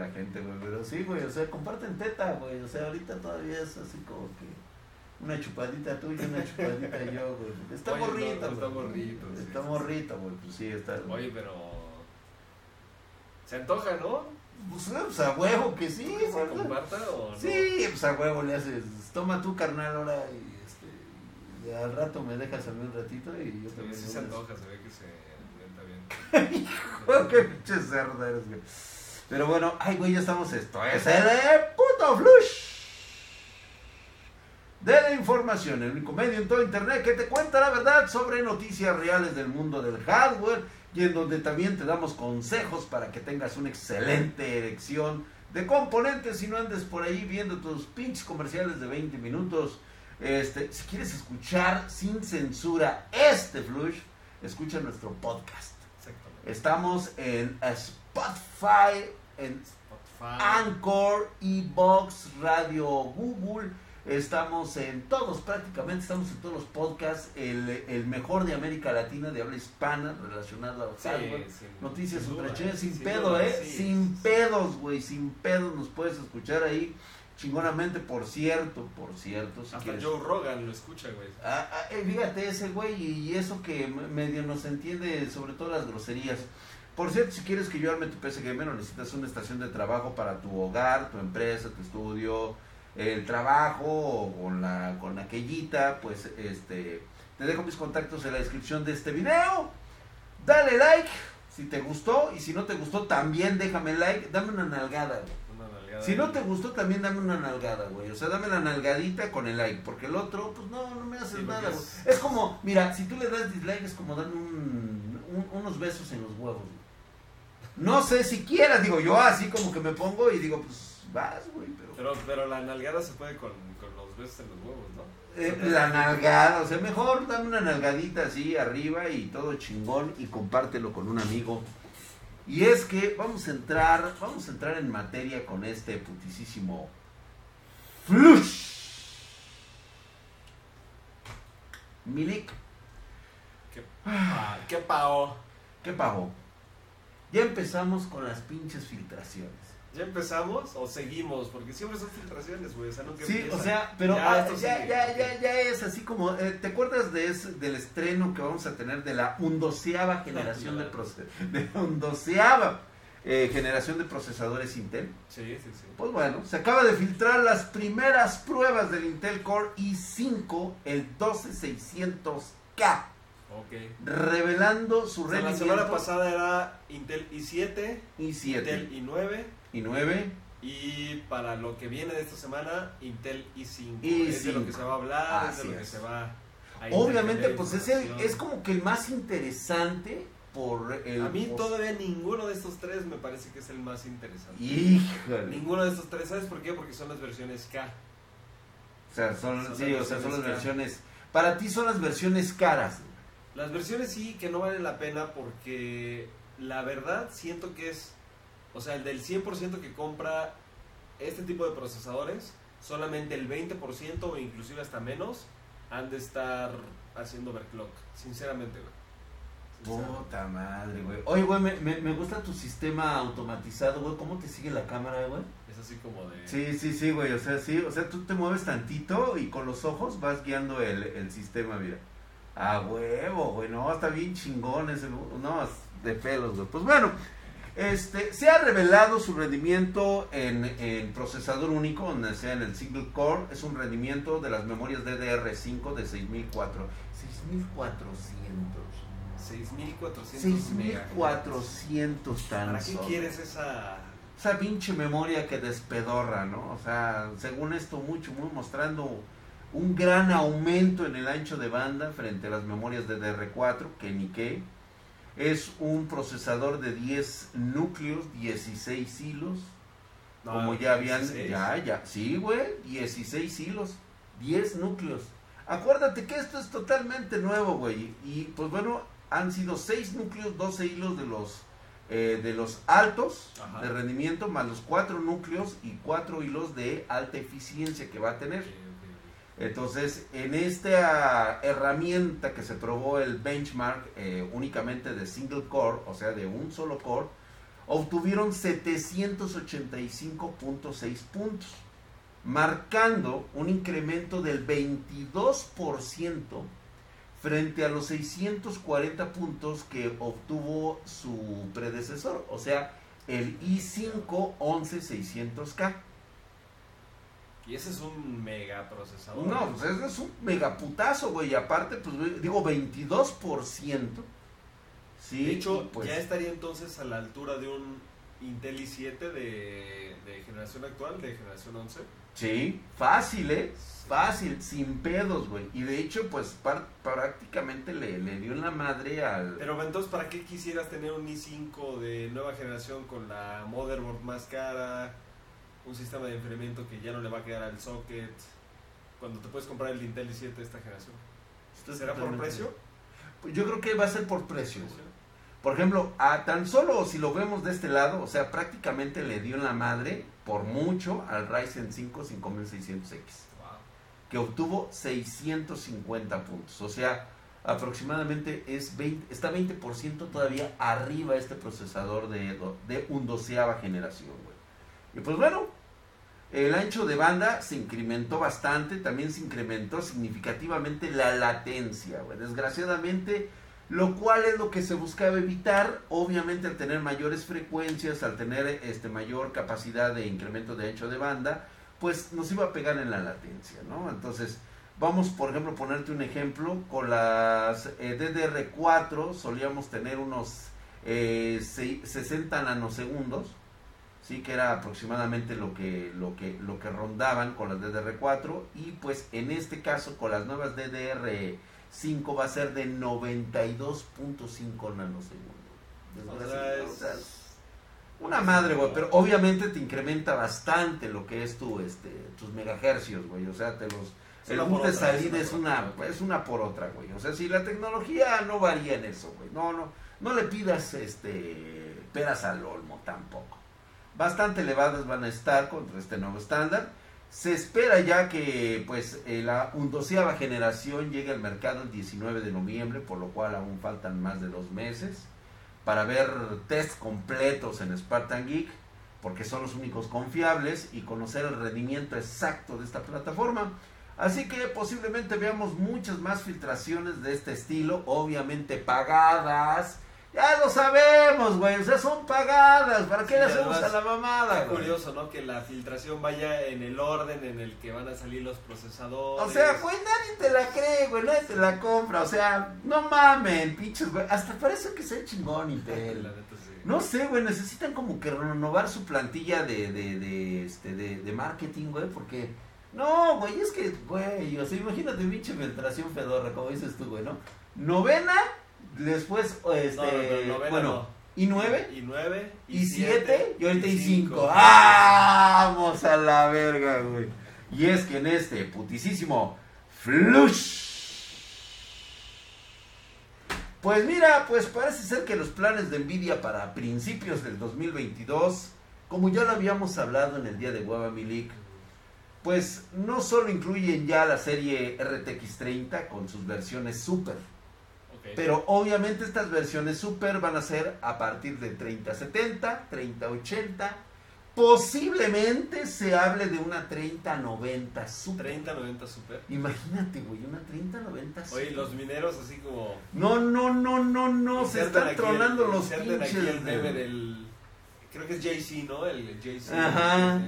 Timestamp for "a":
15.20-15.32, 18.04-18.12, 22.68-22.70, 133.48-133.52, 134.48-134.50, 158.66-158.76, 184.92-184.96, 186.24-186.34, 191.22-191.28, 232.56-232.80, 262.48-262.50, 288.32-288.38, 307.84-307.90, 326.98-327.04, 347.38-347.44, 354.04-354.08, 356.16-356.44, 392.64-392.72, 412.44-412.48, 435.24-435.28, 463.94-463.98, 468.06-468.14, 496.04-496.16, 520.56-520.62, 521.02-521.18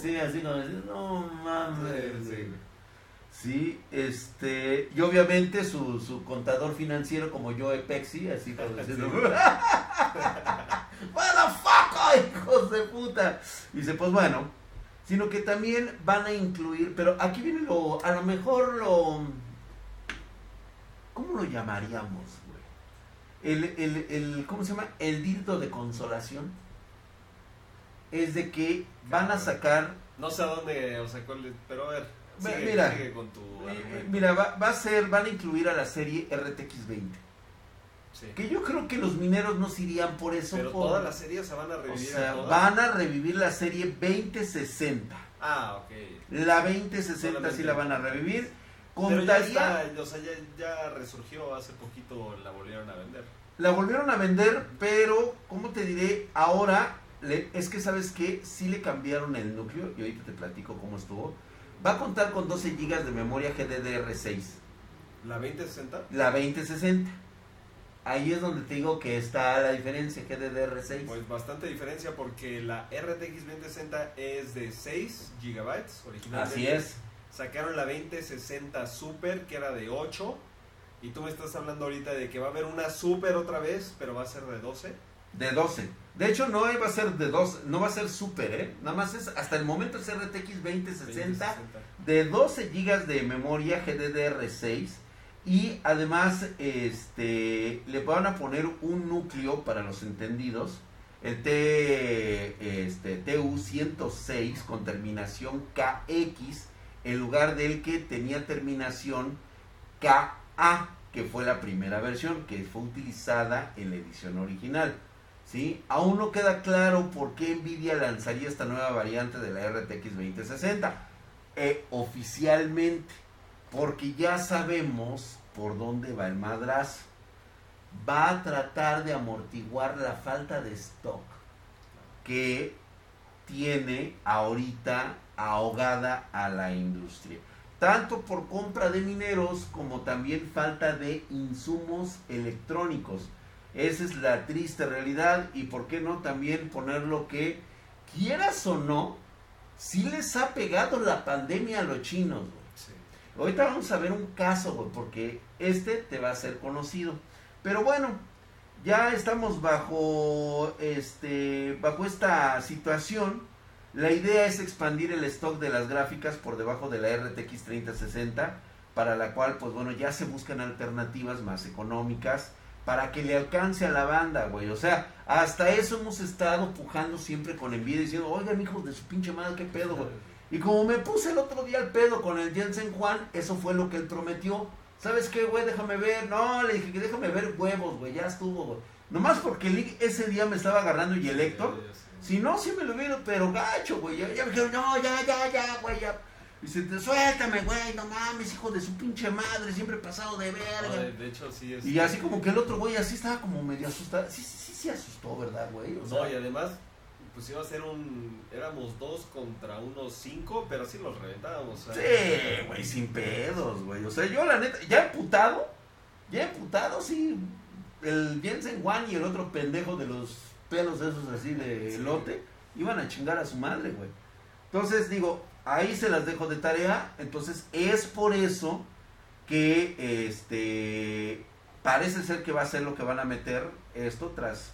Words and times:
sí, 0.00 0.16
así 0.16 0.40
como, 0.40 0.56
no 0.86 1.20
mames. 1.42 1.92
Sí, 2.26 2.30
sí. 2.30 2.48
Sí, 3.42 3.80
este, 3.90 4.90
y 4.96 5.00
obviamente 5.02 5.62
su, 5.62 6.00
su 6.00 6.24
contador 6.24 6.74
financiero 6.74 7.30
como 7.30 7.52
Joe 7.52 7.80
Pexi, 7.80 8.30
así 8.30 8.54
como 8.54 8.68
diciendo, 8.76 9.08
¡Motherfucker, 11.12 12.32
hijos 12.34 12.70
de 12.70 12.82
puta! 12.84 13.40
Dice, 13.74 13.92
pues 13.94 14.10
bueno, 14.10 14.48
sino 15.04 15.28
que 15.28 15.40
también 15.40 15.98
van 16.04 16.24
a 16.24 16.32
incluir, 16.32 16.94
pero 16.96 17.16
aquí 17.20 17.42
viene 17.42 17.60
lo, 17.60 18.02
a 18.02 18.12
lo 18.12 18.22
mejor 18.22 18.76
lo, 18.76 19.20
¿cómo 21.12 21.34
lo 21.34 21.44
llamaríamos, 21.44 22.24
güey? 22.46 22.62
El, 23.42 23.64
el, 23.76 24.06
el, 24.08 24.46
¿cómo 24.46 24.64
se 24.64 24.70
llama? 24.70 24.88
El 24.98 25.22
dildo 25.22 25.58
de 25.58 25.68
consolación. 25.68 26.50
Es 28.10 28.32
de 28.34 28.50
que 28.50 28.86
van 29.10 29.30
a 29.30 29.38
sacar 29.38 29.94
No 30.16 30.30
sé 30.30 30.42
a 30.42 30.46
dónde, 30.46 30.98
o 31.00 31.08
sea, 31.08 31.26
cuál 31.26 31.52
pero 31.68 31.90
a 31.90 31.92
ver. 31.92 32.25
Sigue, 32.38 32.70
mira. 32.70 32.92
sigue 32.92 33.12
con 33.12 33.28
tu 33.30 33.40
argumento. 33.68 34.10
Mira, 34.10 34.32
va, 34.32 34.56
va 34.60 34.68
a 34.68 34.72
ser, 34.74 35.08
van 35.08 35.26
a 35.26 35.28
incluir 35.28 35.68
a 35.68 35.72
la 35.74 35.84
serie 35.84 36.28
RTX 36.30 36.86
20. 36.88 37.18
Sí. 38.12 38.26
Que 38.34 38.48
yo 38.48 38.62
creo 38.62 38.88
que 38.88 38.96
los 38.96 39.14
mineros 39.16 39.58
no 39.58 39.68
se 39.68 39.82
irían 39.82 40.16
por 40.16 40.34
eso. 40.34 40.56
Pero 40.56 40.72
por- 40.72 40.88
todas 40.88 41.04
las 41.04 41.18
series 41.18 41.46
se 41.46 41.54
van 41.54 41.70
a 41.70 41.76
o 41.76 41.82
revivir. 41.82 42.06
sea, 42.08 42.30
a 42.30 42.34
todas. 42.34 42.48
van 42.50 42.78
a 42.78 42.92
revivir 42.92 43.36
la 43.36 43.50
serie 43.50 43.86
2060. 44.00 45.14
Ah, 45.40 45.82
ok. 45.84 45.92
La 46.30 46.62
2060 46.62 47.20
Solamente. 47.28 47.56
sí 47.56 47.62
la 47.62 47.72
van 47.74 47.92
a 47.92 47.98
revivir. 47.98 48.50
Pero 48.94 49.22
ya, 49.24 49.38
está, 49.38 49.84
o 49.98 50.06
sea, 50.06 50.18
ya, 50.20 50.30
ya 50.58 50.90
resurgió 50.94 51.54
hace 51.54 51.74
poquito, 51.74 52.34
la 52.42 52.50
volvieron 52.50 52.88
a 52.88 52.94
vender. 52.94 53.24
La 53.58 53.70
volvieron 53.70 54.08
a 54.08 54.16
vender, 54.16 54.66
pero, 54.78 55.34
¿cómo 55.48 55.68
te 55.68 55.84
diré? 55.84 56.28
Ahora, 56.32 56.96
es 57.52 57.68
que, 57.68 57.78
¿sabes 57.78 58.12
qué? 58.12 58.40
Sí 58.42 58.68
le 58.68 58.80
cambiaron 58.80 59.36
el 59.36 59.54
núcleo, 59.54 59.92
y 59.98 60.00
ahorita 60.00 60.24
te 60.24 60.32
platico 60.32 60.78
cómo 60.78 60.96
estuvo. 60.96 61.34
Va 61.84 61.92
a 61.92 61.98
contar 61.98 62.32
con 62.32 62.48
12 62.48 62.70
GB 62.70 63.04
de 63.04 63.10
memoria 63.12 63.54
GDDR6, 63.56 64.42
¿La 65.26 65.38
2060? 65.38 66.02
la 66.12 66.30
2060. 66.30 67.10
Ahí 68.04 68.32
es 68.32 68.40
donde 68.40 68.62
te 68.62 68.74
digo 68.74 69.00
que 69.00 69.18
está 69.18 69.60
la 69.60 69.72
diferencia, 69.72 70.22
GDDR6. 70.28 71.06
Pues 71.06 71.28
bastante 71.28 71.66
diferencia 71.66 72.14
porque 72.14 72.60
la 72.60 72.88
RTX 72.90 73.46
2060 73.46 74.12
es 74.16 74.54
de 74.54 74.70
6 74.70 75.32
GB 75.42 75.68
originalmente. 76.06 76.54
Así 76.54 76.66
es. 76.68 76.94
Sacaron 77.32 77.76
la 77.76 77.84
2060 77.84 78.86
Super 78.86 79.46
que 79.46 79.56
era 79.56 79.72
de 79.72 79.88
8. 79.88 80.38
Y 81.02 81.10
tú 81.10 81.22
me 81.22 81.30
estás 81.30 81.54
hablando 81.56 81.84
ahorita 81.86 82.12
de 82.14 82.30
que 82.30 82.38
va 82.38 82.46
a 82.46 82.50
haber 82.50 82.64
una 82.64 82.90
Super 82.90 83.34
otra 83.34 83.58
vez, 83.58 83.92
pero 83.98 84.14
va 84.14 84.22
a 84.22 84.26
ser 84.26 84.44
de 84.44 84.60
12. 84.60 84.94
De 85.38 85.50
12. 85.50 85.88
De 86.16 86.30
hecho, 86.30 86.48
no 86.48 86.62
va 86.62 86.86
a 86.86 86.90
ser 86.90 87.12
de 87.18 87.28
12, 87.28 87.64
no 87.66 87.80
va 87.80 87.88
a 87.88 87.90
ser 87.90 88.08
super, 88.08 88.50
¿eh? 88.50 88.74
Nada 88.82 88.96
más 88.96 89.14
es, 89.14 89.28
hasta 89.28 89.56
el 89.56 89.66
momento 89.66 89.98
es 89.98 90.10
RTX 90.10 90.62
2060 90.62 91.56
de 92.06 92.24
12 92.24 92.70
GB 92.70 93.06
de 93.06 93.22
memoria 93.22 93.84
GDDR6 93.84 94.88
y 95.44 95.78
además 95.84 96.46
este 96.58 97.82
le 97.86 98.02
van 98.02 98.26
a 98.26 98.36
poner 98.36 98.66
un 98.80 99.08
núcleo 99.08 99.62
para 99.62 99.82
los 99.82 100.02
entendidos, 100.02 100.80
el 101.22 101.42
T, 101.42 102.84
este, 102.86 103.22
TU106 103.22 104.64
con 104.64 104.84
terminación 104.84 105.64
KX 105.74 106.68
en 107.04 107.18
lugar 107.18 107.56
del 107.56 107.82
que 107.82 107.98
tenía 107.98 108.46
terminación 108.46 109.36
KA, 110.00 110.88
que 111.12 111.24
fue 111.24 111.44
la 111.44 111.60
primera 111.60 112.00
versión 112.00 112.44
que 112.46 112.64
fue 112.64 112.82
utilizada 112.82 113.72
en 113.76 113.90
la 113.90 113.96
edición 113.96 114.38
original. 114.38 114.96
¿Sí? 115.46 115.82
Aún 115.88 116.18
no 116.18 116.32
queda 116.32 116.62
claro 116.62 117.10
por 117.10 117.34
qué 117.34 117.54
Nvidia 117.56 117.94
lanzaría 117.94 118.48
esta 118.48 118.64
nueva 118.64 118.90
variante 118.90 119.38
de 119.38 119.52
la 119.52 119.68
RTX 119.68 120.16
2060 120.16 120.94
eh, 121.56 121.84
oficialmente, 121.90 123.14
porque 123.70 124.12
ya 124.14 124.38
sabemos 124.38 125.38
por 125.54 125.78
dónde 125.78 126.12
va 126.12 126.26
el 126.26 126.34
madrazo. 126.34 127.00
Va 128.06 128.28
a 128.28 128.42
tratar 128.42 129.04
de 129.04 129.14
amortiguar 129.14 129.96
la 129.96 130.12
falta 130.12 130.60
de 130.60 130.74
stock 130.74 131.22
que 132.24 132.74
tiene 133.46 134.14
ahorita 134.24 135.14
ahogada 135.36 136.28
a 136.32 136.48
la 136.48 136.72
industria. 136.72 137.38
Tanto 137.78 138.20
por 138.22 138.48
compra 138.48 138.90
de 138.90 139.00
mineros 139.00 139.66
como 139.70 140.00
también 140.00 140.50
falta 140.52 140.94
de 140.96 141.24
insumos 141.30 142.16
electrónicos. 142.28 143.28
Esa 143.76 144.04
es 144.04 144.16
la 144.16 144.46
triste 144.46 144.86
realidad 144.86 145.50
y 145.52 145.64
por 145.64 145.86
qué 145.86 146.00
no 146.00 146.18
también 146.18 146.70
ponerlo 146.70 147.28
que 147.28 147.60
quieras 148.14 148.66
o 148.66 148.78
no, 148.78 149.18
sí 149.76 150.02
les 150.04 150.34
ha 150.36 150.54
pegado 150.54 150.98
la 150.98 151.26
pandemia 151.26 151.80
a 151.80 151.82
los 151.82 152.00
chinos. 152.00 152.40
güey. 152.40 152.64
Sí. 152.74 152.92
Ahorita 153.38 153.64
vamos 153.64 153.92
a 153.92 153.98
ver 153.98 154.12
un 154.12 154.28
caso, 154.28 154.72
güey, 154.72 154.88
porque 154.94 155.40
este 155.58 155.96
te 155.96 156.18
va 156.18 156.30
a 156.30 156.34
ser 156.34 156.58
conocido. 156.58 157.18
Pero 157.62 157.84
bueno, 157.84 158.12
ya 158.82 159.12
estamos 159.12 159.60
bajo 159.60 160.74
este 160.80 161.78
bajo 161.82 162.06
esta 162.06 162.58
situación. 162.62 163.42
La 163.92 164.10
idea 164.10 164.46
es 164.46 164.58
expandir 164.58 165.12
el 165.12 165.24
stock 165.24 165.58
de 165.58 165.68
las 165.68 165.88
gráficas 165.88 166.36
por 166.36 166.56
debajo 166.56 166.88
de 166.88 166.98
la 166.98 167.14
RTX 167.14 167.64
3060, 167.64 168.58
para 168.94 169.16
la 169.16 169.34
cual 169.34 169.58
pues 169.58 169.74
bueno, 169.74 169.92
ya 169.92 170.12
se 170.12 170.24
buscan 170.24 170.60
alternativas 170.60 171.42
más 171.42 171.66
económicas 171.66 172.52
para 172.86 173.12
que 173.12 173.22
le 173.22 173.36
alcance 173.36 173.84
a 173.84 173.90
la 173.90 174.04
banda, 174.04 174.46
güey. 174.46 174.70
O 174.70 174.76
sea, 174.76 175.12
hasta 175.26 175.68
eso 175.68 176.00
hemos 176.00 176.20
estado 176.20 176.72
pujando 176.72 177.18
siempre 177.18 177.56
con 177.56 177.74
envidia 177.74 178.00
diciendo, 178.00 178.28
"Oigan, 178.30 178.58
hijos 178.62 178.82
de 178.86 178.94
su 178.94 179.02
pinche 179.02 179.32
madre, 179.32 179.56
qué 179.56 179.64
pedo, 179.66 179.96
güey." 179.96 180.08
Y 180.50 180.58
como 180.60 180.84
me 180.84 180.96
puse 180.98 181.32
el 181.32 181.38
otro 181.38 181.64
día 181.64 181.78
al 181.78 181.88
pedo 181.88 182.22
con 182.22 182.38
el 182.38 182.54
Jensen 182.54 182.92
Juan, 182.92 183.18
eso 183.34 183.56
fue 183.56 183.74
lo 183.74 183.90
que 183.90 183.96
él 183.98 184.04
prometió. 184.06 184.68
¿Sabes 184.98 185.28
qué, 185.28 185.44
güey? 185.44 185.66
Déjame 185.66 185.96
ver. 185.98 186.30
No, 186.30 186.62
le 186.62 186.74
dije 186.74 186.92
que 186.92 187.00
déjame 187.00 187.28
ver 187.28 187.54
huevos, 187.58 187.98
güey. 187.98 188.14
Ya 188.14 188.22
estuvo, 188.22 188.64
güey. 188.64 188.78
Nomás 189.10 189.38
porque 189.40 189.66
el- 189.66 189.96
ese 190.00 190.28
día 190.28 190.46
me 190.46 190.56
estaba 190.56 190.80
agarrando 190.80 191.16
y 191.16 191.28
el 191.28 191.38
Héctor. 191.40 191.74
Si 192.22 192.38
no, 192.38 192.56
sí 192.56 192.72
me 192.78 192.84
lo 192.84 192.94
hubiera, 192.94 193.18
pero 193.24 193.52
gacho, 193.52 194.00
güey. 194.00 194.16
Ya, 194.16 194.32
ya 194.32 194.44
me 194.44 194.50
dijeron, 194.50 194.72
no, 194.72 194.96
ya, 195.02 195.20
ya, 195.26 195.48
ya, 195.52 195.76
güey, 195.82 196.00
ya. 196.00 196.18
Y 196.62 196.66
se 196.68 196.82
te 196.82 196.98
suéltame, 196.98 197.60
güey. 197.62 197.94
No 197.94 198.04
mames, 198.06 198.52
hijo 198.54 198.70
de 198.70 198.80
su 198.80 198.94
pinche 198.96 199.30
madre. 199.30 199.72
Siempre 199.72 199.96
pasado 199.98 200.36
de 200.38 200.50
No, 200.52 200.58
verga. 200.58 201.02
de, 201.02 201.12
de 201.12 201.26
hecho, 201.28 201.50
sí 201.52 201.74
es. 201.74 201.84
Y 201.84 201.98
así 202.00 202.16
como 202.18 202.40
que 202.40 202.50
el 202.50 202.58
otro 202.58 202.78
güey 202.78 202.96
así 202.96 203.14
estaba 203.14 203.40
como 203.40 203.62
medio 203.62 203.88
asustado. 203.88 204.26
Sí, 204.30 204.42
sí, 204.42 204.56
sí, 204.58 204.72
se 204.74 204.90
asustó, 204.90 205.36
¿verdad, 205.38 205.70
güey? 205.72 205.96
O 205.96 206.06
sea, 206.08 206.18
No, 206.20 206.30
y 206.30 206.34
además, 206.34 206.72
pues 207.34 207.50
iba 207.50 207.60
a 207.60 207.64
ser 207.64 207.82
un. 207.82 208.40
Éramos 208.50 208.98
dos 208.98 209.26
contra 209.32 209.78
unos 209.78 210.14
cinco, 210.14 210.66
pero 210.68 210.86
sí 210.86 210.98
los 210.98 211.18
reventábamos. 211.20 211.86
o 211.88 211.92
sea. 211.92 212.02
Sí, 212.02 212.66
güey, 212.66 212.84
sin 212.84 213.08
pedos, 213.08 213.82
güey. 213.82 214.04
O 214.04 214.10
sea, 214.10 214.24
yo 214.26 214.44
la 214.46 214.58
neta, 214.58 214.78
ya 214.88 215.04
emputado, 215.06 215.68
ya 216.32 216.44
emputado, 216.44 217.00
sí. 217.02 217.36
El 218.02 218.40
Jensen 218.42 218.82
Juan 218.82 219.04
y 219.10 219.16
el 219.16 219.24
otro 219.24 219.52
pendejo 219.52 219.96
de 219.96 220.06
los 220.06 220.36
pelos 220.70 221.00
esos 221.00 221.28
así 221.28 221.54
de 221.54 221.92
Sí. 221.92 221.98
lote, 222.02 222.42
iban 222.76 222.98
a 222.98 223.08
chingar 223.08 223.36
a 223.38 223.44
su 223.44 223.56
madre, 223.56 223.90
güey. 223.90 224.08
Entonces, 224.72 225.08
digo, 225.10 225.44
ahí 225.66 225.94
se 225.94 226.08
las 226.08 226.24
dejo 226.24 226.46
de 226.46 226.56
tarea. 226.56 227.12
Entonces, 227.18 227.66
es 227.72 228.06
por 228.06 228.32
eso 228.32 228.82
que, 229.46 230.26
este, 230.26 231.44
parece 231.82 232.22
ser 232.22 232.42
que 232.42 232.52
va 232.52 232.62
a 232.62 232.66
ser 232.66 232.82
lo 232.82 232.94
que 232.94 233.02
van 233.02 233.20
a 233.20 233.24
meter 233.24 233.68
esto 233.94 234.32
tras 234.34 234.72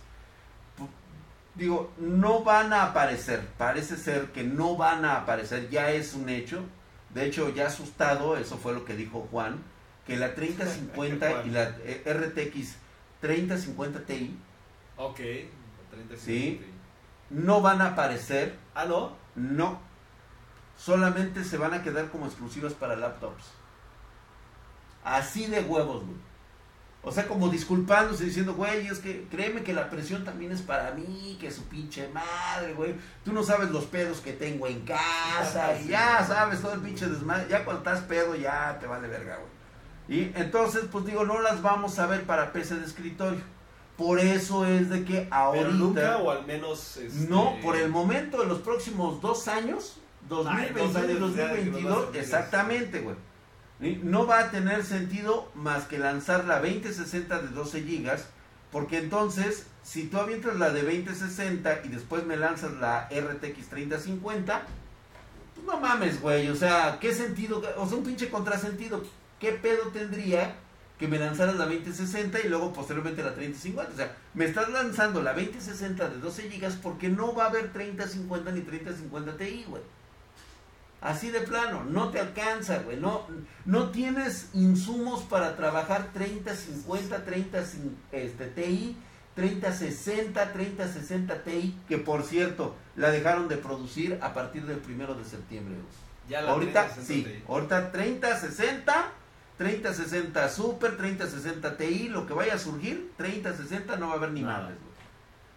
digo, 1.54 1.92
no 1.98 2.42
van 2.42 2.72
a 2.72 2.84
aparecer, 2.84 3.46
parece 3.58 3.96
ser 3.96 4.32
que 4.32 4.42
no 4.42 4.76
van 4.76 5.04
a 5.04 5.16
aparecer, 5.18 5.68
ya 5.68 5.90
es 5.90 6.14
un 6.14 6.28
hecho. 6.28 6.64
De 7.10 7.26
hecho, 7.26 7.50
ya 7.54 7.66
asustado, 7.66 8.38
eso 8.38 8.56
fue 8.56 8.72
lo 8.72 8.86
que 8.86 8.96
dijo 8.96 9.28
Juan, 9.30 9.62
que 10.06 10.16
la 10.16 10.34
3050 10.34 11.44
y 11.44 11.50
la 11.50 11.76
eh, 11.84 12.02
RTX 12.06 12.76
3050 13.20 14.00
Ti 14.06 14.34
Ok, 14.96 15.16
35. 15.90 16.16
Sí. 16.24 16.60
no 17.30 17.60
van 17.60 17.82
a 17.82 17.88
aparecer, 17.88 18.56
Ah, 18.74 18.86
no. 18.86 19.16
no. 19.34 19.91
Solamente 20.82 21.44
se 21.44 21.56
van 21.58 21.74
a 21.74 21.82
quedar 21.82 22.10
como 22.10 22.26
exclusivas 22.26 22.72
para 22.72 22.96
laptops. 22.96 23.44
Así 25.04 25.46
de 25.46 25.60
huevos, 25.60 26.04
güey. 26.04 26.16
O 27.04 27.10
sea, 27.10 27.26
como 27.26 27.48
disculpándose, 27.48 28.24
diciendo, 28.24 28.54
güey, 28.54 28.86
es 28.86 29.00
que 29.00 29.26
créeme 29.28 29.64
que 29.64 29.72
la 29.72 29.90
presión 29.90 30.24
también 30.24 30.52
es 30.52 30.62
para 30.62 30.92
mí, 30.92 31.36
que 31.40 31.50
su 31.50 31.64
pinche 31.64 32.08
madre, 32.08 32.74
güey. 32.74 32.94
Tú 33.24 33.32
no 33.32 33.42
sabes 33.42 33.70
los 33.70 33.86
pedos 33.86 34.20
que 34.20 34.32
tengo 34.32 34.68
en 34.68 34.82
casa, 34.82 35.76
y 35.78 35.82
Sí. 35.84 35.88
ya 35.88 36.24
sabes 36.24 36.60
todo 36.60 36.74
el 36.74 36.80
pinche 36.80 37.06
desmadre. 37.08 37.46
Ya 37.48 37.64
cuando 37.64 37.82
estás 37.82 38.04
pedo, 38.04 38.36
ya 38.36 38.78
te 38.80 38.86
vale 38.86 39.08
verga, 39.08 39.36
güey. 39.38 40.20
Y 40.20 40.32
entonces, 40.36 40.84
pues 40.92 41.04
digo, 41.04 41.24
no 41.24 41.40
las 41.40 41.60
vamos 41.62 41.98
a 41.98 42.06
ver 42.06 42.24
para 42.24 42.52
PC 42.52 42.76
de 42.76 42.86
escritorio. 42.86 43.40
Por 43.96 44.20
eso 44.20 44.64
es 44.64 44.88
de 44.88 45.04
que 45.04 45.26
ahorita. 45.30 45.64
Pero 45.66 45.76
nunca, 45.76 46.16
o 46.18 46.30
al 46.30 46.46
menos. 46.46 46.96
este, 46.98 47.28
No, 47.28 47.56
por 47.62 47.76
el 47.76 47.88
momento 47.88 48.40
de 48.40 48.46
los 48.46 48.60
próximos 48.60 49.20
dos 49.20 49.48
años, 49.48 49.98
2021 50.28 50.28
dos 50.28 50.46
y 50.46 50.48
años 50.48 50.94
ya 50.94 51.06
que 51.06 51.14
nos 51.14 51.36
2022, 51.36 51.84
vas 51.84 52.02
a 52.02 52.06
decir 52.06 52.20
exactamente, 52.20 53.00
güey. 53.00 53.16
No 54.02 54.26
va 54.26 54.38
a 54.38 54.50
tener 54.50 54.84
sentido 54.84 55.50
más 55.54 55.84
que 55.84 55.98
lanzar 55.98 56.44
la 56.44 56.60
2060 56.60 57.42
de 57.42 57.48
12 57.48 57.82
gigas, 57.82 58.28
porque 58.70 58.98
entonces, 58.98 59.66
si 59.82 60.06
tú 60.06 60.18
avientas 60.18 60.56
la 60.56 60.70
de 60.70 60.82
2060 60.82 61.80
y 61.84 61.88
después 61.88 62.24
me 62.24 62.36
lanzas 62.36 62.72
la 62.74 63.08
RTX 63.10 63.68
3050, 63.68 64.62
pues 65.54 65.66
no 65.66 65.80
mames, 65.80 66.20
güey, 66.20 66.48
o 66.48 66.54
sea, 66.54 66.98
¿qué 67.00 67.12
sentido? 67.12 67.62
O 67.76 67.86
sea, 67.88 67.98
un 67.98 68.04
pinche 68.04 68.30
contrasentido. 68.30 69.02
¿Qué 69.40 69.52
pedo 69.52 69.88
tendría 69.88 70.54
que 70.98 71.08
me 71.08 71.18
lanzaras 71.18 71.56
la 71.56 71.64
2060 71.64 72.40
y 72.40 72.48
luego 72.48 72.72
posteriormente 72.72 73.24
la 73.24 73.34
3050? 73.34 73.92
O 73.92 73.96
sea, 73.96 74.16
me 74.34 74.44
estás 74.44 74.68
lanzando 74.70 75.20
la 75.20 75.34
2060 75.34 76.08
de 76.08 76.18
12 76.18 76.48
gigas 76.48 76.76
porque 76.80 77.08
no 77.08 77.34
va 77.34 77.46
a 77.46 77.48
haber 77.48 77.72
3050 77.72 78.52
ni 78.52 78.60
3050 78.60 79.36
Ti, 79.36 79.64
güey. 79.66 79.82
Así 81.02 81.30
de 81.30 81.40
plano, 81.40 81.84
no 81.84 82.10
te 82.10 82.20
alcanza, 82.20 82.78
güey. 82.78 82.96
No, 82.98 83.26
no 83.64 83.90
tienes 83.90 84.50
insumos 84.54 85.22
para 85.24 85.56
trabajar 85.56 86.10
30, 86.14 86.54
50, 86.54 87.24
30 87.24 87.58
cin- 87.64 87.96
este, 88.12 88.46
Ti, 88.46 88.96
30, 89.34 89.72
60, 89.72 90.52
30, 90.52 90.88
60 90.88 91.42
Ti, 91.42 91.76
que 91.88 91.98
por 91.98 92.22
cierto, 92.22 92.76
la 92.94 93.10
dejaron 93.10 93.48
de 93.48 93.56
producir 93.56 94.18
a 94.22 94.32
partir 94.32 94.64
del 94.64 94.78
primero 94.78 95.14
de 95.14 95.24
septiembre. 95.24 95.74
güey. 95.74 95.86
Ya 96.28 96.40
la 96.40 96.52
Ahorita, 96.52 96.84
30, 96.86 97.02
sí, 97.04 97.22
60 97.24 97.52
ahorita 97.52 97.90
30, 97.92 98.36
60, 98.38 99.04
30, 99.58 99.94
60 99.94 100.48
Super, 100.48 100.96
30, 100.96 101.26
60 101.26 101.76
Ti, 101.76 102.08
lo 102.10 102.26
que 102.28 102.32
vaya 102.32 102.54
a 102.54 102.58
surgir, 102.58 103.10
30, 103.16 103.56
60 103.56 103.96
no 103.96 104.06
va 104.06 104.12
a 104.14 104.16
haber 104.18 104.30
ni 104.30 104.42
Nada. 104.42 104.60
madres, 104.60 104.78
güey. 104.78 104.92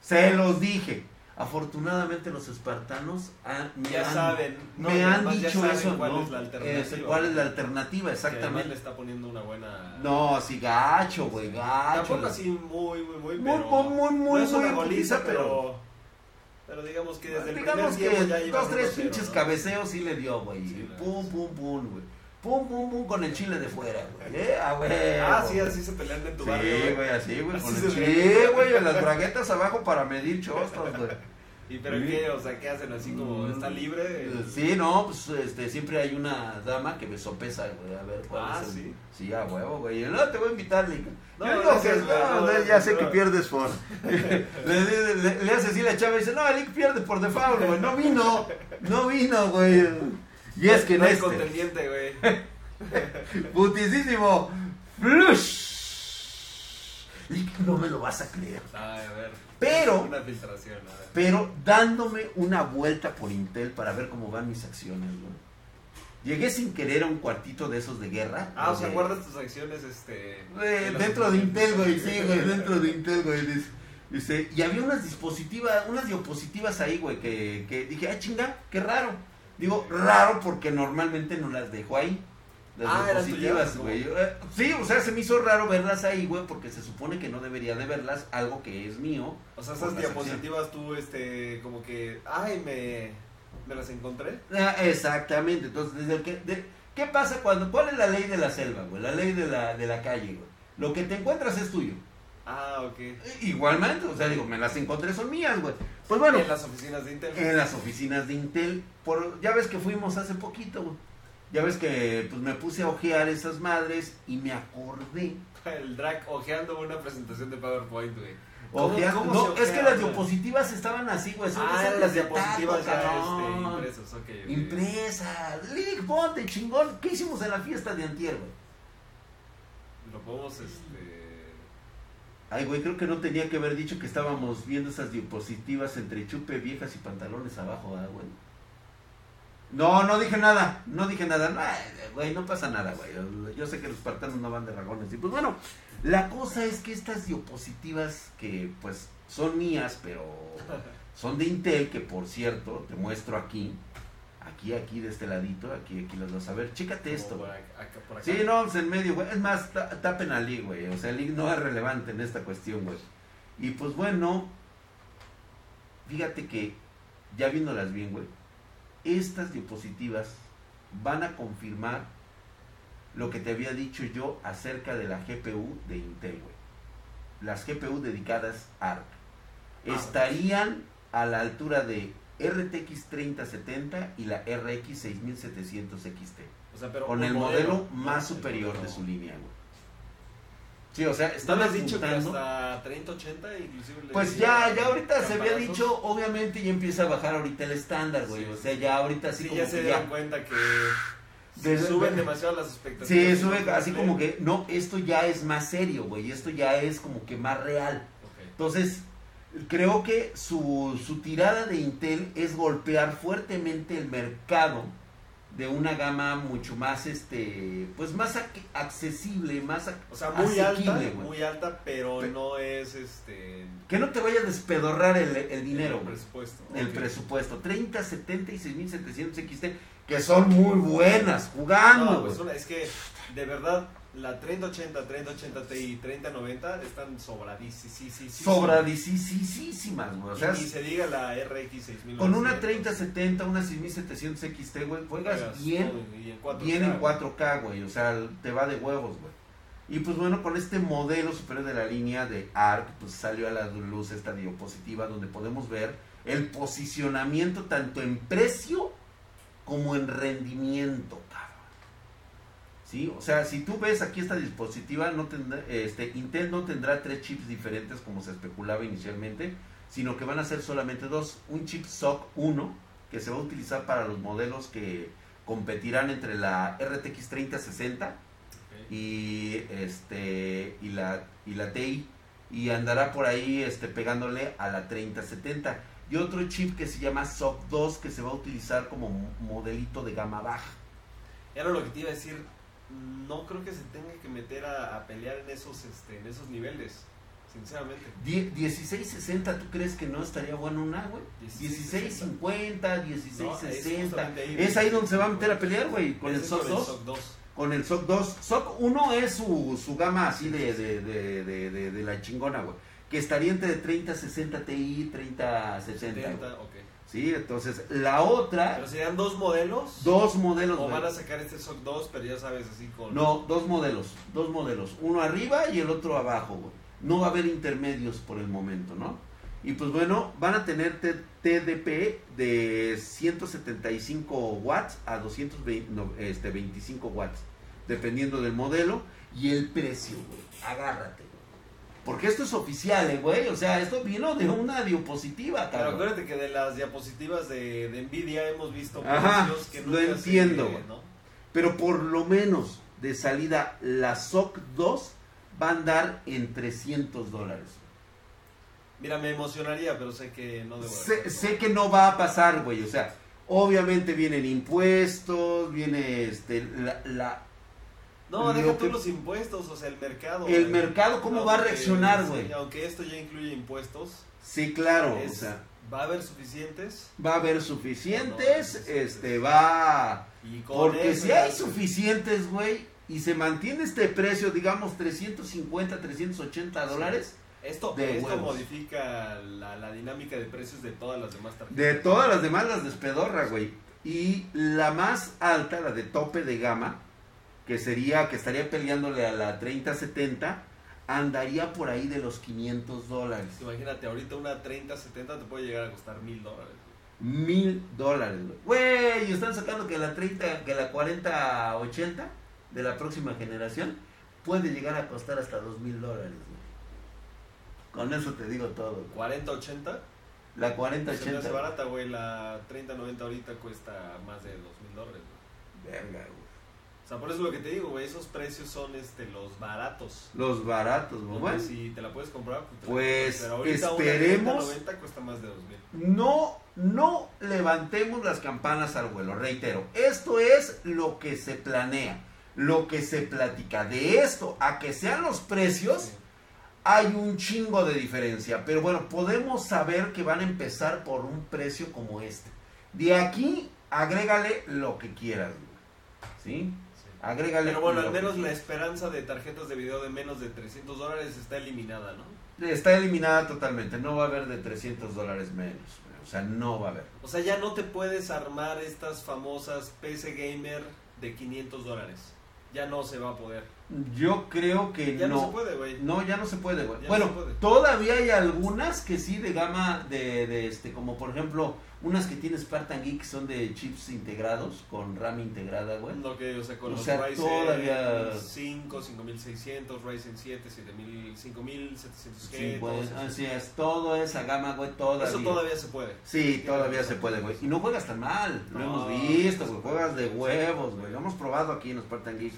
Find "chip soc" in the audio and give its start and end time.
271.66-272.26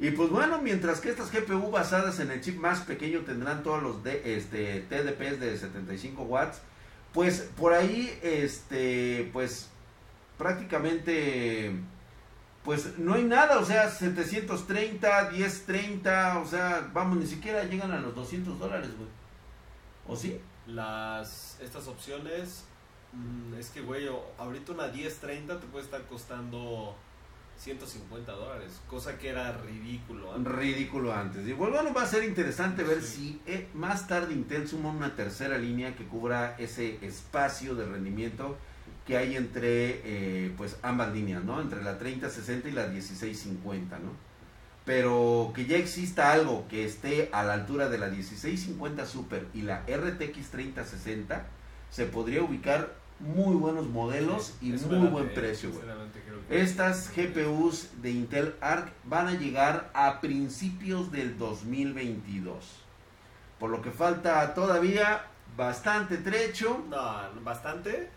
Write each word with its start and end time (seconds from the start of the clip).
Y 0.00 0.10
pues 0.10 0.28
bueno, 0.30 0.60
mientras 0.62 1.00
que 1.00 1.10
estas 1.10 1.30
GPU 1.32 1.70
basadas 1.70 2.18
en 2.20 2.30
el 2.30 2.40
chip 2.40 2.58
más 2.58 2.80
pequeño 2.80 3.20
tendrán 3.20 3.62
todos 3.62 3.82
los 3.82 4.02
de, 4.02 4.36
este, 4.36 4.80
TDPs 4.88 5.38
de 5.40 5.56
75 5.56 6.22
watts, 6.24 6.60
pues 7.14 7.48
por 7.56 7.72
ahí, 7.72 8.18
este, 8.22 9.30
pues 9.32 9.70
prácticamente, 10.36 11.72
pues 12.64 12.98
no 12.98 13.14
hay 13.14 13.22
nada, 13.22 13.60
o 13.60 13.64
sea, 13.64 13.88
730, 13.88 15.30
1030, 15.30 16.38
o 16.40 16.46
sea, 16.46 16.90
vamos, 16.92 17.18
ni 17.18 17.26
siquiera 17.26 17.62
llegan 17.62 17.92
a 17.92 18.00
los 18.00 18.16
200 18.16 18.58
dólares, 18.58 18.90
güey. 18.96 19.08
¿O 20.08 20.16
sí? 20.16 20.40
Las, 20.66 21.56
estas 21.60 21.86
opciones, 21.86 22.64
mm, 23.12 23.54
es 23.54 23.70
que, 23.70 23.80
güey, 23.80 24.08
ahorita 24.36 24.72
una 24.72 24.88
1030 24.88 25.60
te 25.60 25.66
puede 25.68 25.84
estar 25.84 26.02
costando 26.06 26.96
150 27.58 28.32
dólares, 28.32 28.80
cosa 28.88 29.16
que 29.18 29.28
era 29.28 29.52
ridículo. 29.58 30.34
antes. 30.34 30.52
Ridículo 30.52 31.12
antes. 31.14 31.46
Y 31.46 31.52
bueno, 31.52 31.76
va 31.94 32.02
a 32.02 32.06
ser 32.06 32.24
interesante 32.24 32.82
ver 32.82 33.02
Sí. 33.02 33.40
si 33.46 33.52
eh, 33.52 33.68
más 33.74 34.06
tarde 34.06 34.34
Intel 34.34 34.68
suma 34.68 34.90
una 34.90 35.14
tercera 35.16 35.56
línea 35.58 35.94
que 35.96 36.04
cubra 36.04 36.56
ese 36.58 36.98
espacio 37.04 37.74
de 37.74 37.86
rendimiento 37.86 38.56
que 39.06 39.16
hay 39.18 39.36
entre 39.36 40.00
eh, 40.04 40.54
pues 40.56 40.76
ambas 40.82 41.12
líneas, 41.12 41.44
¿no? 41.44 41.60
Entre 41.60 41.82
la 41.82 41.98
3060 41.98 42.68
y 42.68 42.72
la 42.72 42.86
1650, 42.86 43.98
¿no? 43.98 44.10
Pero 44.84 45.52
que 45.54 45.64
ya 45.66 45.76
exista 45.78 46.32
algo 46.32 46.66
que 46.68 46.84
esté 46.84 47.30
a 47.32 47.42
la 47.42 47.54
altura 47.54 47.88
de 47.88 47.98
la 47.98 48.08
1650 48.08 49.06
Super 49.06 49.46
y 49.54 49.62
la 49.62 49.82
RTX 49.86 50.50
3060, 50.50 51.46
se 51.90 52.04
podría 52.06 52.42
ubicar 52.42 52.94
muy 53.20 53.54
buenos 53.54 53.86
modelos 53.88 54.54
y 54.60 54.72
muy 54.72 55.08
buen 55.08 55.32
precio, 55.32 55.70
Estas 56.50 57.10
GPUs 57.14 57.88
de 58.02 58.10
Intel 58.10 58.54
Arc 58.60 58.92
van 59.04 59.28
a 59.28 59.32
llegar 59.32 59.90
a 59.94 60.20
principios 60.20 61.10
del 61.10 61.38
2022. 61.38 62.80
Por 63.58 63.70
lo 63.70 63.80
que 63.80 63.90
falta 63.90 64.52
todavía 64.54 65.26
bastante 65.56 66.18
trecho. 66.18 66.84
No, 66.90 67.42
bastante. 67.42 68.10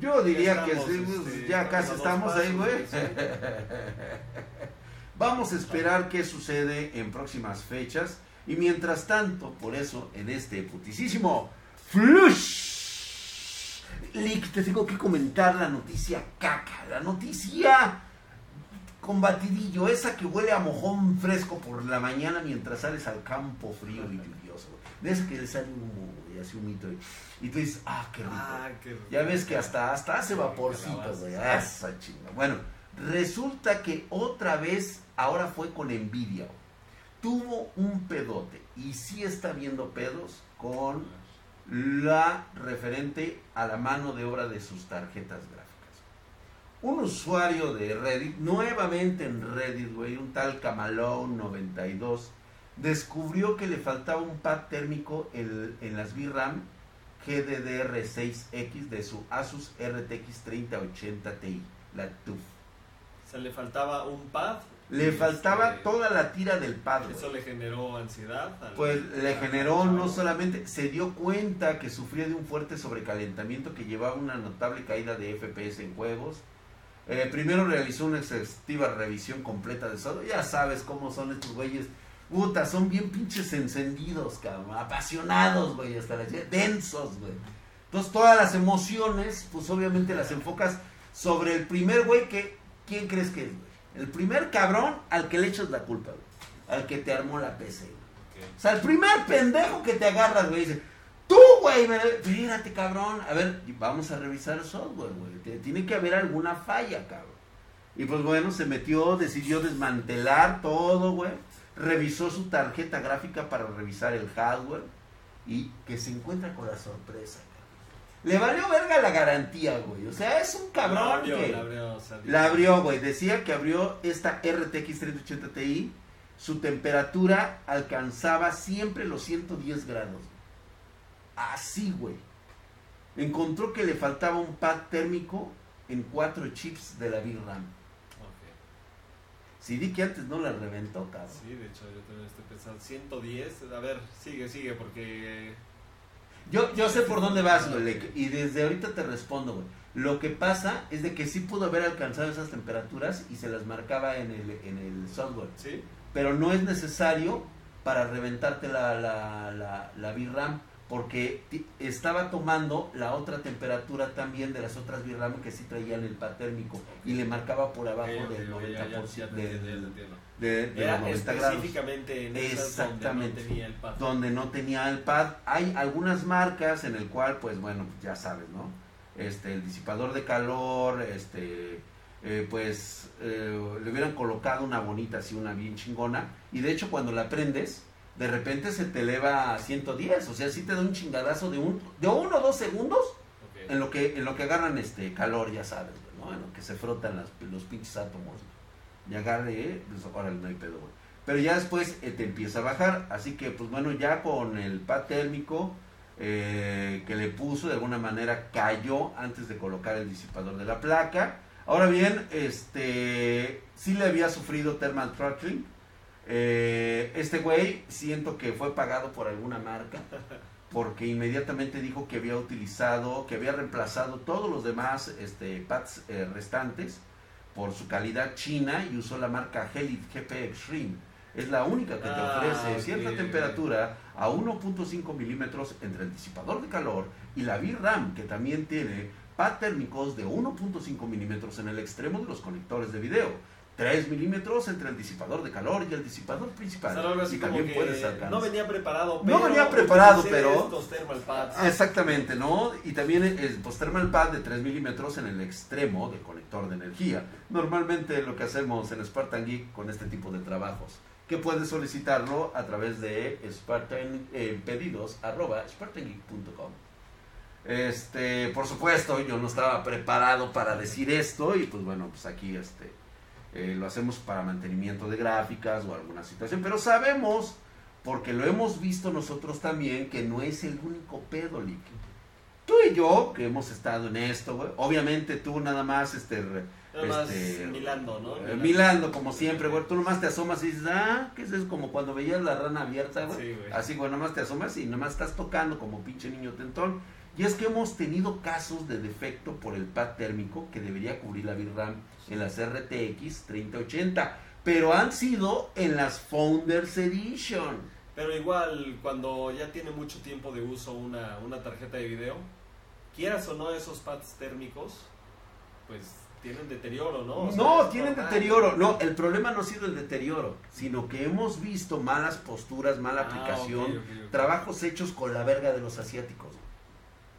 Yo 0.00 0.22
diría 0.22 0.54
Ya 0.54 0.64
que 0.64 0.72
este, 0.72 1.46
ya 1.48 1.60
a 1.62 1.68
casi 1.68 1.94
estamos 1.94 2.32
ahí, 2.34 2.52
güey. 2.52 2.86
sí. 2.86 2.96
Vamos 5.16 5.52
a 5.52 5.56
esperar 5.56 6.08
qué 6.08 6.24
sucede 6.24 6.98
en 6.98 7.12
próximas 7.12 7.62
fechas. 7.62 8.18
Y 8.46 8.56
mientras 8.56 9.06
tanto, 9.06 9.52
por 9.52 9.74
eso, 9.74 10.10
en 10.14 10.28
este 10.28 10.62
putisísimo 10.64 11.50
Flush 11.88 12.63
Leak, 14.14 14.52
te 14.52 14.62
tengo 14.62 14.86
que 14.86 14.96
comentar 14.96 15.54
la 15.56 15.68
noticia 15.68 16.22
caca, 16.38 16.84
la 16.88 17.00
noticia 17.00 18.00
combatidillo, 19.04 19.86
esa 19.88 20.16
que 20.16 20.24
huele 20.24 20.50
a 20.50 20.58
mojón 20.58 21.18
fresco 21.18 21.58
por 21.58 21.84
la 21.84 22.00
mañana 22.00 22.40
mientras 22.42 22.80
sales 22.80 23.06
al 23.06 23.22
campo 23.22 23.72
frío 23.72 24.04
y 24.10 24.16
lluvioso. 24.16 24.68
güey. 24.70 24.82
de 25.02 25.10
ese 25.10 25.26
que 25.26 25.40
le 25.40 25.46
sale 25.46 25.66
un 25.66 25.82
humo, 25.82 26.12
güey, 26.26 26.40
así 26.40 26.56
un 26.56 26.66
mito. 26.66 26.86
Y 27.40 27.48
tú 27.50 27.58
dices, 27.58 27.82
ah, 27.84 28.06
qué 28.12 28.22
rico. 28.22 28.34
Ah, 28.34 28.70
qué 28.82 28.90
rico. 28.90 29.04
Ya 29.10 29.22
ves 29.22 29.44
que 29.44 29.56
hasta, 29.56 29.92
hasta 29.92 30.18
hace 30.18 30.34
vaporcito, 30.34 31.14
güey. 31.20 31.34
Ah, 31.34 31.58
esa 31.58 31.98
chinga. 31.98 32.30
Bueno, 32.34 32.56
resulta 32.96 33.82
que 33.82 34.06
otra 34.08 34.56
vez, 34.56 35.00
ahora 35.16 35.48
fue 35.48 35.72
con 35.72 35.88
Nvidia. 35.88 36.46
güey. 36.46 36.64
Tuvo 37.20 37.72
un 37.76 38.00
pedote 38.08 38.62
y 38.76 38.94
sí 38.94 39.22
está 39.22 39.52
viendo 39.52 39.90
pedos 39.90 40.42
con 40.58 41.04
la 41.70 42.46
referente 42.54 43.40
a 43.54 43.66
la 43.66 43.76
mano 43.76 44.12
de 44.12 44.24
obra 44.24 44.48
de 44.48 44.60
sus 44.60 44.84
tarjetas 44.84 45.40
gráficas. 45.50 45.64
Un 46.82 47.00
usuario 47.00 47.72
de 47.74 47.94
Reddit, 47.94 48.36
nuevamente 48.38 49.24
en 49.24 49.54
Reddit, 49.54 49.94
güey, 49.94 50.16
un 50.16 50.32
tal 50.32 50.60
Camalone92, 50.60 52.28
descubrió 52.76 53.56
que 53.56 53.66
le 53.66 53.78
faltaba 53.78 54.20
un 54.20 54.38
pad 54.38 54.66
térmico 54.68 55.30
en, 55.32 55.76
en 55.80 55.96
las 55.96 56.14
VRAM 56.14 56.62
GDDR6X 57.26 58.88
de 58.90 59.02
su 59.02 59.24
Asus 59.30 59.72
RTX 59.78 60.40
3080 60.44 61.32
Ti, 61.40 61.62
la 61.96 62.08
TUF. 62.08 62.38
Se 63.30 63.38
le 63.38 63.50
faltaba 63.50 64.04
un 64.04 64.28
pad. 64.28 64.58
Le 64.90 65.12
faltaba 65.12 65.70
este, 65.70 65.82
toda 65.82 66.10
la 66.10 66.32
tira 66.32 66.58
del 66.58 66.74
pad. 66.74 67.04
güey. 67.04 67.16
Eso 67.16 67.32
le 67.32 67.42
generó 67.42 67.96
ansiedad. 67.96 68.52
al- 68.62 68.74
Pues 68.74 69.00
le 69.16 69.34
generó 69.36 69.84
no 69.86 70.08
solamente, 70.08 70.66
se 70.68 70.88
dio 70.88 71.14
cuenta 71.14 71.78
que 71.78 71.90
sufría 71.90 72.26
de 72.28 72.34
un 72.34 72.44
fuerte 72.46 72.76
sobrecalentamiento 72.76 73.74
que 73.74 73.84
llevaba 73.84 74.14
una 74.14 74.34
notable 74.36 74.84
caída 74.84 75.16
de 75.16 75.34
FPS 75.36 75.80
en 75.82 75.94
juegos. 75.94 76.36
Eh, 77.08 77.28
primero 77.30 77.66
realizó 77.66 78.06
una 78.06 78.18
exhaustiva 78.18 78.88
revisión 78.88 79.42
completa 79.42 79.88
de 79.88 79.96
todo. 79.96 80.22
Ya 80.22 80.42
sabes 80.42 80.82
cómo 80.82 81.12
son 81.12 81.32
estos 81.32 81.52
güeyes. 81.54 81.86
Puta, 82.30 82.64
son 82.66 82.88
bien 82.88 83.10
pinches 83.10 83.52
encendidos, 83.52 84.38
cabrón. 84.38 84.76
Apasionados, 84.76 85.76
güey, 85.76 85.96
hasta 85.98 86.16
la 86.16 86.24
densos, 86.24 87.18
güey. 87.20 87.32
Entonces 87.86 88.12
todas 88.12 88.36
las 88.36 88.54
emociones, 88.54 89.48
pues 89.52 89.68
obviamente 89.70 90.14
las 90.14 90.30
enfocas 90.30 90.78
sobre 91.12 91.54
el 91.54 91.66
primer 91.66 92.04
güey 92.04 92.28
que, 92.28 92.56
¿quién 92.86 93.06
crees 93.06 93.30
que 93.30 93.44
es? 93.44 93.50
El 93.94 94.08
primer 94.08 94.50
cabrón 94.50 94.96
al 95.10 95.28
que 95.28 95.38
le 95.38 95.48
echas 95.48 95.70
la 95.70 95.80
culpa, 95.80 96.10
güey. 96.10 96.78
Al 96.78 96.86
que 96.86 96.98
te 96.98 97.12
armó 97.12 97.38
la 97.38 97.56
PC, 97.56 97.84
güey. 97.84 98.04
O 98.56 98.60
sea, 98.60 98.72
el 98.72 98.80
primer 98.80 99.26
pendejo 99.26 99.82
que 99.82 99.94
te 99.94 100.06
agarras, 100.06 100.48
güey, 100.48 100.64
dice, 100.64 100.82
tú, 101.26 101.38
güey, 101.60 101.88
fíjate, 102.22 102.72
cabrón, 102.72 103.20
a 103.28 103.34
ver, 103.34 103.62
vamos 103.78 104.10
a 104.10 104.18
revisar 104.18 104.58
el 104.58 104.64
software, 104.64 105.12
güey, 105.12 105.58
tiene 105.60 105.86
que 105.86 105.94
haber 105.94 106.14
alguna 106.14 106.54
falla, 106.54 107.06
cabrón. 107.06 107.34
Y 107.96 108.04
pues 108.06 108.22
bueno, 108.22 108.50
se 108.50 108.66
metió, 108.66 109.16
decidió 109.16 109.60
desmantelar 109.60 110.60
todo, 110.62 111.12
güey, 111.12 111.30
revisó 111.76 112.30
su 112.30 112.48
tarjeta 112.48 113.00
gráfica 113.00 113.48
para 113.48 113.66
revisar 113.66 114.12
el 114.14 114.28
hardware 114.30 114.82
y 115.46 115.70
que 115.86 115.96
se 115.98 116.10
encuentra 116.10 116.54
con 116.54 116.66
la 116.66 116.76
sorpresa. 116.76 117.40
Le 118.24 118.38
valió 118.38 118.68
verga 118.70 119.02
la 119.02 119.10
garantía, 119.10 119.78
güey, 119.80 120.06
o 120.06 120.12
sea, 120.12 120.40
es 120.40 120.54
un 120.54 120.68
La 120.68 120.72
cabrón 120.72 121.08
abrió, 121.20 121.36
que... 121.36 121.48
la 121.52 122.44
abrió, 122.46 122.72
La 122.72 122.80
güey. 122.80 122.98
Decía 122.98 123.44
que 123.44 123.52
abrió 123.52 123.98
esta 124.02 124.40
RTX 124.42 125.00
3080 125.00 125.48
Ti. 125.48 125.92
Su 126.38 126.58
temperatura 126.58 127.60
alcanzaba 127.66 128.52
siempre 128.52 129.04
los 129.04 129.22
110 129.22 129.86
grados. 129.86 130.22
Así, 131.36 131.94
güey. 131.98 132.16
Encontró 133.16 133.72
que 133.72 133.84
le 133.84 133.94
faltaba 133.94 134.36
un 134.36 134.56
pad 134.56 134.88
térmico 134.90 135.52
en 135.88 136.02
cuatro 136.04 136.48
chips 136.48 136.98
de 136.98 137.10
la 137.10 137.20
VRAM. 137.20 137.62
Ok. 137.62 138.42
Si 139.60 139.76
di 139.76 139.92
que 139.92 140.02
antes 140.02 140.24
no 140.24 140.40
la 140.40 140.52
reventó, 140.52 141.08
cabrón. 141.10 141.30
Sí, 141.30 141.54
de 141.54 141.66
hecho, 141.66 141.82
yo 141.94 142.00
también 142.00 142.26
estoy 142.26 142.44
pensando. 142.48 142.80
110. 142.80 143.72
A 143.72 143.80
ver, 143.80 144.00
sigue, 144.20 144.48
sigue, 144.48 144.72
porque. 144.72 145.54
Yo, 146.50 146.74
yo 146.74 146.88
sé 146.88 147.02
por 147.02 147.20
dónde 147.20 147.42
vas, 147.42 147.70
le- 147.70 148.10
Y 148.14 148.28
desde 148.28 148.62
ahorita 148.64 148.88
te 148.94 149.02
respondo, 149.02 149.54
güey. 149.54 149.66
Lo 149.94 150.18
que 150.18 150.30
pasa 150.30 150.84
es 150.90 151.02
de 151.02 151.14
que 151.14 151.26
sí 151.26 151.40
pudo 151.40 151.66
haber 151.66 151.82
alcanzado 151.82 152.30
esas 152.30 152.48
temperaturas 152.50 153.26
y 153.30 153.36
se 153.36 153.48
las 153.48 153.64
marcaba 153.66 154.16
en 154.16 154.30
el, 154.32 154.50
en 154.64 154.78
el 154.78 155.08
software. 155.08 155.48
¿Sí? 155.56 155.82
pero 156.12 156.32
no 156.32 156.52
es 156.52 156.62
necesario 156.62 157.42
para 157.82 158.06
reventarte 158.06 158.68
la, 158.68 158.94
la, 158.94 159.50
la, 159.50 159.90
la 159.96 160.12
VRAM 160.12 160.60
porque 160.88 161.42
estaba 161.78 162.30
tomando 162.30 162.90
la 162.94 163.14
otra 163.14 163.38
temperatura 163.38 164.14
también 164.14 164.52
de 164.52 164.60
las 164.60 164.76
otras 164.76 165.02
VRAM 165.06 165.40
que 165.40 165.50
sí 165.50 165.64
traían 165.68 166.04
el 166.04 166.14
pad 166.14 166.32
térmico 166.36 166.80
y 167.04 167.14
le 167.14 167.24
marcaba 167.24 167.72
por 167.72 167.88
abajo 167.88 168.10
del 168.28 168.52
ok, 168.52 168.62
90% 168.62 168.72
ya, 168.72 168.86
ya, 168.88 169.04
ya 169.04 169.28
te 169.28 169.34
de, 169.36 169.58
de- 169.60 170.66
de 170.66 170.82
Era 170.82 170.92
los 170.98 171.00
90 171.02 171.32
grados 171.32 171.54
específicamente 171.54 172.26
en 172.26 172.36
esas 172.36 172.66
Exactamente. 172.66 173.40
donde 173.40 173.40
no 173.40 173.48
tenía 173.48 173.66
el 173.66 173.72
pad. 173.74 173.94
donde 173.96 174.30
no 174.30 174.48
tenía 174.50 174.90
el 174.90 174.98
pad 174.98 175.32
hay 175.46 175.72
algunas 175.76 176.24
marcas 176.24 176.84
en 176.84 176.96
el 176.96 177.06
cual 177.06 177.38
pues 177.38 177.58
bueno 177.60 177.86
ya 178.02 178.14
sabes 178.16 178.48
no 178.50 178.68
este 179.16 179.54
el 179.54 179.64
disipador 179.64 180.12
de 180.12 180.24
calor 180.24 181.00
este 181.02 181.80
eh, 182.24 182.46
pues 182.50 183.10
eh, 183.20 183.78
le 183.84 183.90
hubieran 183.90 184.12
colocado 184.14 184.64
una 184.64 184.80
bonita 184.80 185.18
así 185.18 185.34
una 185.34 185.54
bien 185.54 185.76
chingona 185.76 186.26
y 186.52 186.60
de 186.60 186.72
hecho 186.72 186.90
cuando 186.90 187.12
la 187.12 187.28
prendes 187.28 187.84
de 188.16 188.28
repente 188.28 188.72
se 188.72 188.84
te 188.84 189.00
eleva 189.00 189.54
a 189.54 189.58
110 189.58 190.28
o 190.28 190.34
sea 190.34 190.48
sí 190.48 190.62
te 190.62 190.74
da 190.74 190.80
un 190.80 190.92
chingadazo 190.92 191.50
de 191.50 191.58
un 191.58 191.80
de 192.00 192.08
uno 192.08 192.38
o 192.38 192.40
dos 192.40 192.56
segundos 192.56 193.00
en 193.68 193.80
lo 193.80 193.90
que 193.90 194.16
en 194.16 194.24
lo 194.24 194.36
que 194.36 194.44
agarran 194.44 194.78
este 194.78 195.12
calor 195.14 195.52
ya 195.52 195.64
sabes 195.64 195.92
güey, 195.92 196.28
no 196.28 196.34
en 196.34 196.40
lo 196.40 196.52
que 196.52 196.62
se 196.62 196.74
frotan 196.74 197.16
las, 197.16 197.28
los 197.50 197.62
pinches 197.64 197.96
átomos 197.96 198.40
y 199.10 199.14
agarre 199.14 199.52
eh, 199.52 199.82
pues 199.88 200.04
ahora 200.14 200.30
no 200.30 200.48
hay 200.48 200.54
pedo 200.54 200.78
güey. 200.78 200.92
Pero 201.26 201.38
ya 201.38 201.54
después 201.54 201.98
eh, 202.02 202.10
te 202.10 202.24
empieza 202.24 202.58
a 202.58 202.62
bajar. 202.62 203.06
Así 203.10 203.32
que 203.32 203.50
pues 203.50 203.70
bueno 203.70 203.92
ya 203.92 204.22
con 204.22 204.58
el 204.58 204.80
pad 204.80 205.04
térmico 205.04 205.74
eh, 206.18 207.02
que 207.06 207.16
le 207.16 207.28
puso 207.28 207.68
de 207.68 207.74
alguna 207.74 207.98
manera 207.98 208.50
cayó 208.52 209.16
antes 209.16 209.48
de 209.48 209.56
colocar 209.56 209.96
el 209.96 210.08
disipador 210.08 210.56
de 210.56 210.64
la 210.64 210.80
placa. 210.80 211.38
Ahora 211.66 211.86
bien 211.86 212.26
este 212.30 213.62
sí 213.74 213.94
le 213.94 214.04
había 214.04 214.28
sufrido 214.28 214.76
thermal 214.76 215.12
throttling 215.12 215.64
eh, 216.26 217.12
este 217.16 217.38
güey 217.38 217.82
siento 217.88 218.38
que 218.38 218.52
fue 218.52 218.74
pagado 218.74 219.12
por 219.12 219.28
alguna 219.28 219.58
marca 219.58 219.98
porque 220.74 221.06
inmediatamente 221.06 221.80
dijo 221.80 222.08
que 222.08 222.16
había 222.16 222.36
utilizado, 222.36 223.26
que 223.26 223.36
había 223.36 223.52
reemplazado 223.52 224.16
todos 224.16 224.50
los 224.50 224.64
demás 224.64 225.14
este, 225.20 225.60
pads 225.60 226.02
eh, 226.08 226.28
restantes 226.34 226.98
por 227.54 227.72
su 227.72 227.86
calidad 227.86 228.34
china 228.34 228.84
y 228.90 228.96
usó 228.96 229.16
la 229.18 229.28
marca 229.28 229.70
Helix 229.72 230.12
GP 230.12 230.32
Extreme. 230.32 230.96
Es 231.36 231.48
la 231.48 231.64
única 231.64 231.96
que 231.96 232.02
te 232.02 232.08
Ah, 232.08 232.38
ofrece 232.38 232.80
cierta 232.80 233.16
temperatura 233.16 233.96
a 234.16 234.28
1.5 234.28 235.14
milímetros 235.16 235.76
entre 235.80 236.04
el 236.04 236.12
disipador 236.12 236.60
de 236.62 236.68
calor 236.68 237.06
y 237.36 237.42
la 237.42 237.58
VRAM, 237.58 238.14
que 238.14 238.22
también 238.22 238.66
tiene 238.66 239.10
pad 239.36 239.58
térmicos 239.58 240.16
de 240.16 240.24
1.5 240.24 241.08
milímetros 241.08 241.58
en 241.60 241.68
el 241.68 241.78
extremo 241.78 242.20
de 242.20 242.26
los 242.26 242.40
conectores 242.40 242.92
de 242.92 243.00
video. 243.00 243.30
3 243.76 244.08
milímetros 244.08 244.68
entre 244.68 244.88
el 244.88 244.96
disipador 244.96 245.42
de 245.42 245.50
calor 245.50 245.84
y 245.90 245.94
el 245.94 246.04
disipador 246.04 246.48
principal. 246.50 246.96
O 246.96 247.00
sea, 247.00 247.10
algo 247.10 247.22
así 247.22 247.36
y 247.36 247.38
también 247.40 247.72
puedes 247.74 248.04
alcanzar. 248.04 248.30
no 248.30 248.40
venía 248.40 248.68
preparado, 248.68 249.16
No 249.16 249.22
pero 249.24 249.42
venía 249.42 249.68
preparado, 249.68 250.24
pero- 250.30 250.64
estos 250.64 250.88
thermal 250.88 251.18
pads. 251.18 251.64
Exactamente, 251.64 252.36
¿no? 252.36 252.72
Y 252.84 252.92
también 252.92 253.24
el 253.24 253.58
pues, 253.62 253.76
thermal 253.78 254.10
pad 254.12 254.30
de 254.30 254.40
3 254.40 254.62
milímetros 254.62 255.18
en 255.18 255.26
el 255.26 255.40
extremo 255.40 256.08
del 256.10 256.20
conector 256.20 256.68
de 256.68 256.76
energía. 256.76 257.24
Normalmente 257.50 258.22
lo 258.22 258.36
que 258.36 258.44
hacemos 258.44 258.92
en 258.92 259.04
Spartan 259.04 259.44
Geek 259.44 259.72
con 259.72 259.90
este 259.90 260.04
tipo 260.06 260.30
de 260.30 260.38
trabajos, 260.38 260.92
que 261.26 261.38
puedes 261.38 261.68
solicitarlo 261.68 262.52
a 262.54 262.64
través 262.66 263.00
de 263.00 263.40
Spartan 263.50 264.28
eh, 264.32 264.60
pedidos 264.64 265.16
arroba 265.22 265.64
spartangeek.com. 265.68 266.70
Este, 267.64 268.48
por 268.50 268.66
supuesto, 268.66 269.18
yo 269.20 269.38
no 269.38 269.46
estaba 269.48 269.82
preparado 269.82 270.52
para 270.52 270.76
decir 270.76 271.10
esto 271.10 271.56
y 271.56 271.64
pues 271.64 271.82
bueno, 271.82 272.08
pues 272.10 272.26
aquí 272.26 272.54
este 272.56 272.92
eh, 273.54 273.74
lo 273.78 273.86
hacemos 273.86 274.16
para 274.16 274.42
mantenimiento 274.42 275.08
de 275.08 275.16
gráficas 275.16 275.84
o 275.84 275.94
alguna 275.94 276.24
situación, 276.24 276.60
pero 276.62 276.78
sabemos 276.78 277.56
porque 278.02 278.32
lo 278.32 278.44
hemos 278.44 278.80
visto 278.80 279.12
nosotros 279.12 279.60
también 279.60 280.10
que 280.10 280.22
no 280.22 280.42
es 280.42 280.62
el 280.64 280.78
único 280.84 281.20
pedo, 281.30 281.60
Lick. 281.62 281.78
Tú 282.66 282.74
y 282.90 282.94
yo, 282.94 283.32
que 283.34 283.46
hemos 283.46 283.70
estado 283.70 284.08
en 284.08 284.16
esto, 284.16 284.74
obviamente 284.76 285.36
tú 285.36 285.60
nada 285.60 285.82
más, 285.82 286.14
este, 286.14 286.42
Nada 286.94 287.06
más 287.06 287.30
este, 287.30 287.66
milando, 287.66 288.20
¿no? 288.20 288.36
eh, 288.46 288.56
milando 288.56 289.10
como 289.10 289.32
siempre, 289.32 289.68
güey, 289.68 289.86
tú 289.88 289.96
nomás 289.96 290.20
te 290.20 290.28
asomas 290.28 290.62
y 290.62 290.68
dices, 290.68 290.86
ah, 290.88 291.30
¿qué 291.34 291.42
es 291.42 291.52
eso? 291.52 291.68
Como 291.68 291.90
cuando 291.90 292.14
veías 292.14 292.40
la 292.42 292.54
rana 292.54 292.82
abierta, 292.82 293.24
güey. 293.26 293.38
Sí, 293.38 293.56
güey. 293.58 293.72
Así, 293.72 293.94
güey, 293.94 294.10
nomás 294.10 294.34
te 294.34 294.42
asomas 294.42 294.76
y 294.76 294.86
nomás 294.86 295.12
estás 295.12 295.34
tocando 295.34 295.78
como 295.78 296.02
pinche 296.04 296.30
niño 296.30 296.52
tentón. 296.52 297.00
Y 297.36 297.44
es 297.44 297.54
que 297.54 297.66
hemos 297.66 297.96
tenido 297.96 298.40
casos 298.42 298.86
de 298.88 298.98
defecto 298.98 299.52
por 299.56 299.74
el 299.74 299.84
pad 299.86 300.14
térmico 300.16 300.68
que 300.72 300.80
debería 300.80 301.20
cubrir 301.20 301.44
la 301.44 301.54
VRAM 301.54 301.96
en 302.30 302.38
las 302.38 302.58
RTX 302.60 303.42
3080, 303.46 304.38
pero 304.62 304.92
han 304.94 305.12
sido 305.12 305.70
en 305.74 305.96
las 305.96 306.20
Founders 306.20 306.96
Edition. 306.98 307.78
Pero 308.14 308.34
igual, 308.36 308.98
cuando 309.02 309.50
ya 309.50 309.72
tiene 309.72 309.90
mucho 309.90 310.20
tiempo 310.20 310.52
de 310.52 310.62
uso 310.62 310.92
una, 310.92 311.38
una 311.44 311.60
tarjeta 311.62 311.96
de 311.96 312.06
video, 312.06 312.36
quieras 313.16 313.48
o 313.48 313.54
no 313.54 313.70
esos 313.72 313.98
pads 313.98 314.34
térmicos, 314.38 315.00
pues 315.88 316.14
tienen 316.40 316.68
deterioro, 316.68 317.24
¿no? 317.24 317.34
O 317.34 317.56
No, 317.56 317.88
tienen 317.88 318.10
normal. 318.12 318.30
deterioro. 318.30 318.76
No, 318.76 318.98
el 319.00 319.14
problema 319.16 319.50
no 319.50 319.60
ha 319.60 319.64
sido 319.64 319.86
el 319.86 319.96
deterioro, 319.96 320.56
sino 320.72 321.08
que 321.08 321.24
hemos 321.24 321.60
visto 321.60 321.98
malas 321.98 322.36
posturas, 322.36 322.98
mala 323.00 323.22
Ah, 323.22 323.24
aplicación, 323.24 324.00
trabajos 324.30 324.82
hechos 324.84 325.10
con 325.10 325.34
la 325.34 325.42
verga 325.42 325.72
de 325.72 325.80
los 325.80 325.98
asiáticos. 325.98 326.53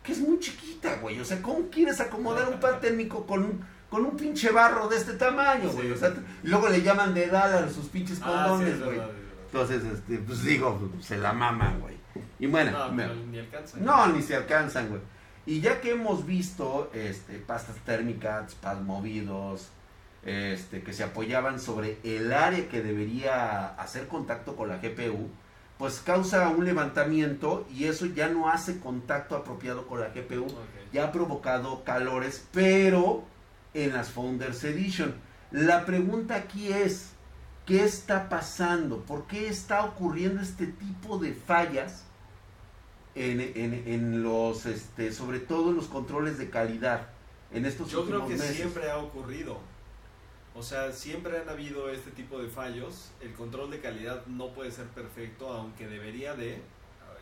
Que 0.06 0.12
es 0.12 0.20
muy 0.20 0.40
chiquita, 0.40 0.96
güey. 1.02 1.20
O 1.20 1.26
sea, 1.26 1.42
¿cómo 1.42 1.70
quieres 1.70 2.00
acomodar 2.00 2.48
un 2.50 2.60
par 2.60 2.80
térmico 2.80 3.26
con 3.26 3.44
un, 3.44 3.66
con 3.90 4.06
un 4.06 4.16
pinche 4.16 4.52
barro 4.52 4.88
de 4.88 4.98
este 4.98 5.14
tamaño, 5.14 5.70
güey? 5.72 5.92
O 5.92 5.98
sea, 5.98 6.14
y 6.44 6.48
luego 6.48 6.70
le 6.70 6.82
llaman 6.82 7.14
de 7.14 7.26
edad 7.26 7.54
a 7.64 7.70
sus 7.70 7.88
pinches 7.88 8.20
Ah, 8.24 8.46
condones, 8.48 8.76
es 8.76 8.84
güey. 8.84 9.00
Entonces, 9.48 9.84
este, 9.86 10.18
pues 10.20 10.44
digo, 10.44 10.92
se 11.02 11.18
la 11.18 11.34
maman, 11.34 11.80
güey. 11.80 11.96
Y 12.40 12.48
bueno, 12.48 12.72
No, 12.72 12.92
me- 12.92 13.08
ni 13.32 13.40
alcanza. 13.40 13.78
no, 13.80 14.08
ni 14.08 14.22
se 14.22 14.36
alcanzan, 14.36 14.90
güey. 14.90 15.02
Y 15.48 15.62
ya 15.62 15.80
que 15.80 15.92
hemos 15.92 16.26
visto 16.26 16.90
este, 16.94 17.38
pastas 17.40 17.78
térmicas, 17.86 18.56
pad 18.56 18.82
movidos, 18.82 19.70
este, 20.26 20.82
que 20.82 20.92
se 20.92 21.04
apoyaban 21.04 21.60
sobre 21.60 21.98
el 22.04 22.34
área 22.34 22.68
que 22.68 22.82
debería 22.82 23.68
hacer 23.76 24.08
contacto 24.08 24.56
con 24.56 24.70
la 24.70 24.78
GPU, 24.78 25.30
pues 25.78 26.00
causa 26.00 26.48
un 26.50 26.66
levantamiento 26.66 27.68
y 27.74 27.86
eso 27.86 28.06
ya 28.06 28.30
no 28.30 28.50
hace 28.50 28.80
contacto 28.80 29.36
apropiado 29.36 29.88
con 29.88 30.00
la 30.00 30.10
GPU. 30.10 30.48
Ya 30.94 31.06
ha 31.06 31.12
provocado 31.12 31.84
calores, 31.84 32.46
pero 32.52 33.24
en 33.74 33.94
las 33.94 34.10
Founders 34.10 34.64
Edition. 34.64 35.16
La 35.52 35.86
pregunta 35.86 36.36
aquí 36.36 36.72
es, 36.72 37.10
¿qué 37.66 37.84
está 37.84 38.30
pasando? 38.30 39.00
¿Por 39.04 39.28
qué 39.28 39.48
está 39.50 39.84
ocurriendo 39.84 40.42
este 40.42 40.68
tipo 40.68 41.18
de 41.18 41.34
fallas 41.34 42.04
en, 43.16 43.42
en- 43.42 43.84
en 43.88 44.24
los, 44.24 44.66
este, 44.66 45.12
sobre 45.12 45.40
todo 45.40 45.70
en 45.72 45.76
los 45.78 45.88
controles 45.88 46.38
de 46.38 46.50
calidad 46.50 47.08
en 47.52 47.66
estos 47.66 47.90
Yo 47.92 48.06
creo 48.06 48.20
últimos 48.22 48.30
que 48.32 48.38
meses? 48.38 48.56
siempre 48.58 48.90
ha 48.90 48.98
ocurrido. 48.98 49.60
O 50.56 50.64
sea, 50.64 50.92
siempre 50.94 51.38
han 51.40 51.50
habido 51.50 51.90
este 51.90 52.12
tipo 52.12 52.40
de 52.42 52.48
fallos. 52.50 53.12
El 53.22 53.34
control 53.34 53.72
de 53.72 53.80
calidad 53.82 54.26
no 54.28 54.50
puede 54.54 54.72
ser 54.72 54.86
perfecto, 54.86 55.50
aunque 55.50 55.88
debería 55.88 56.34
de 56.36 56.60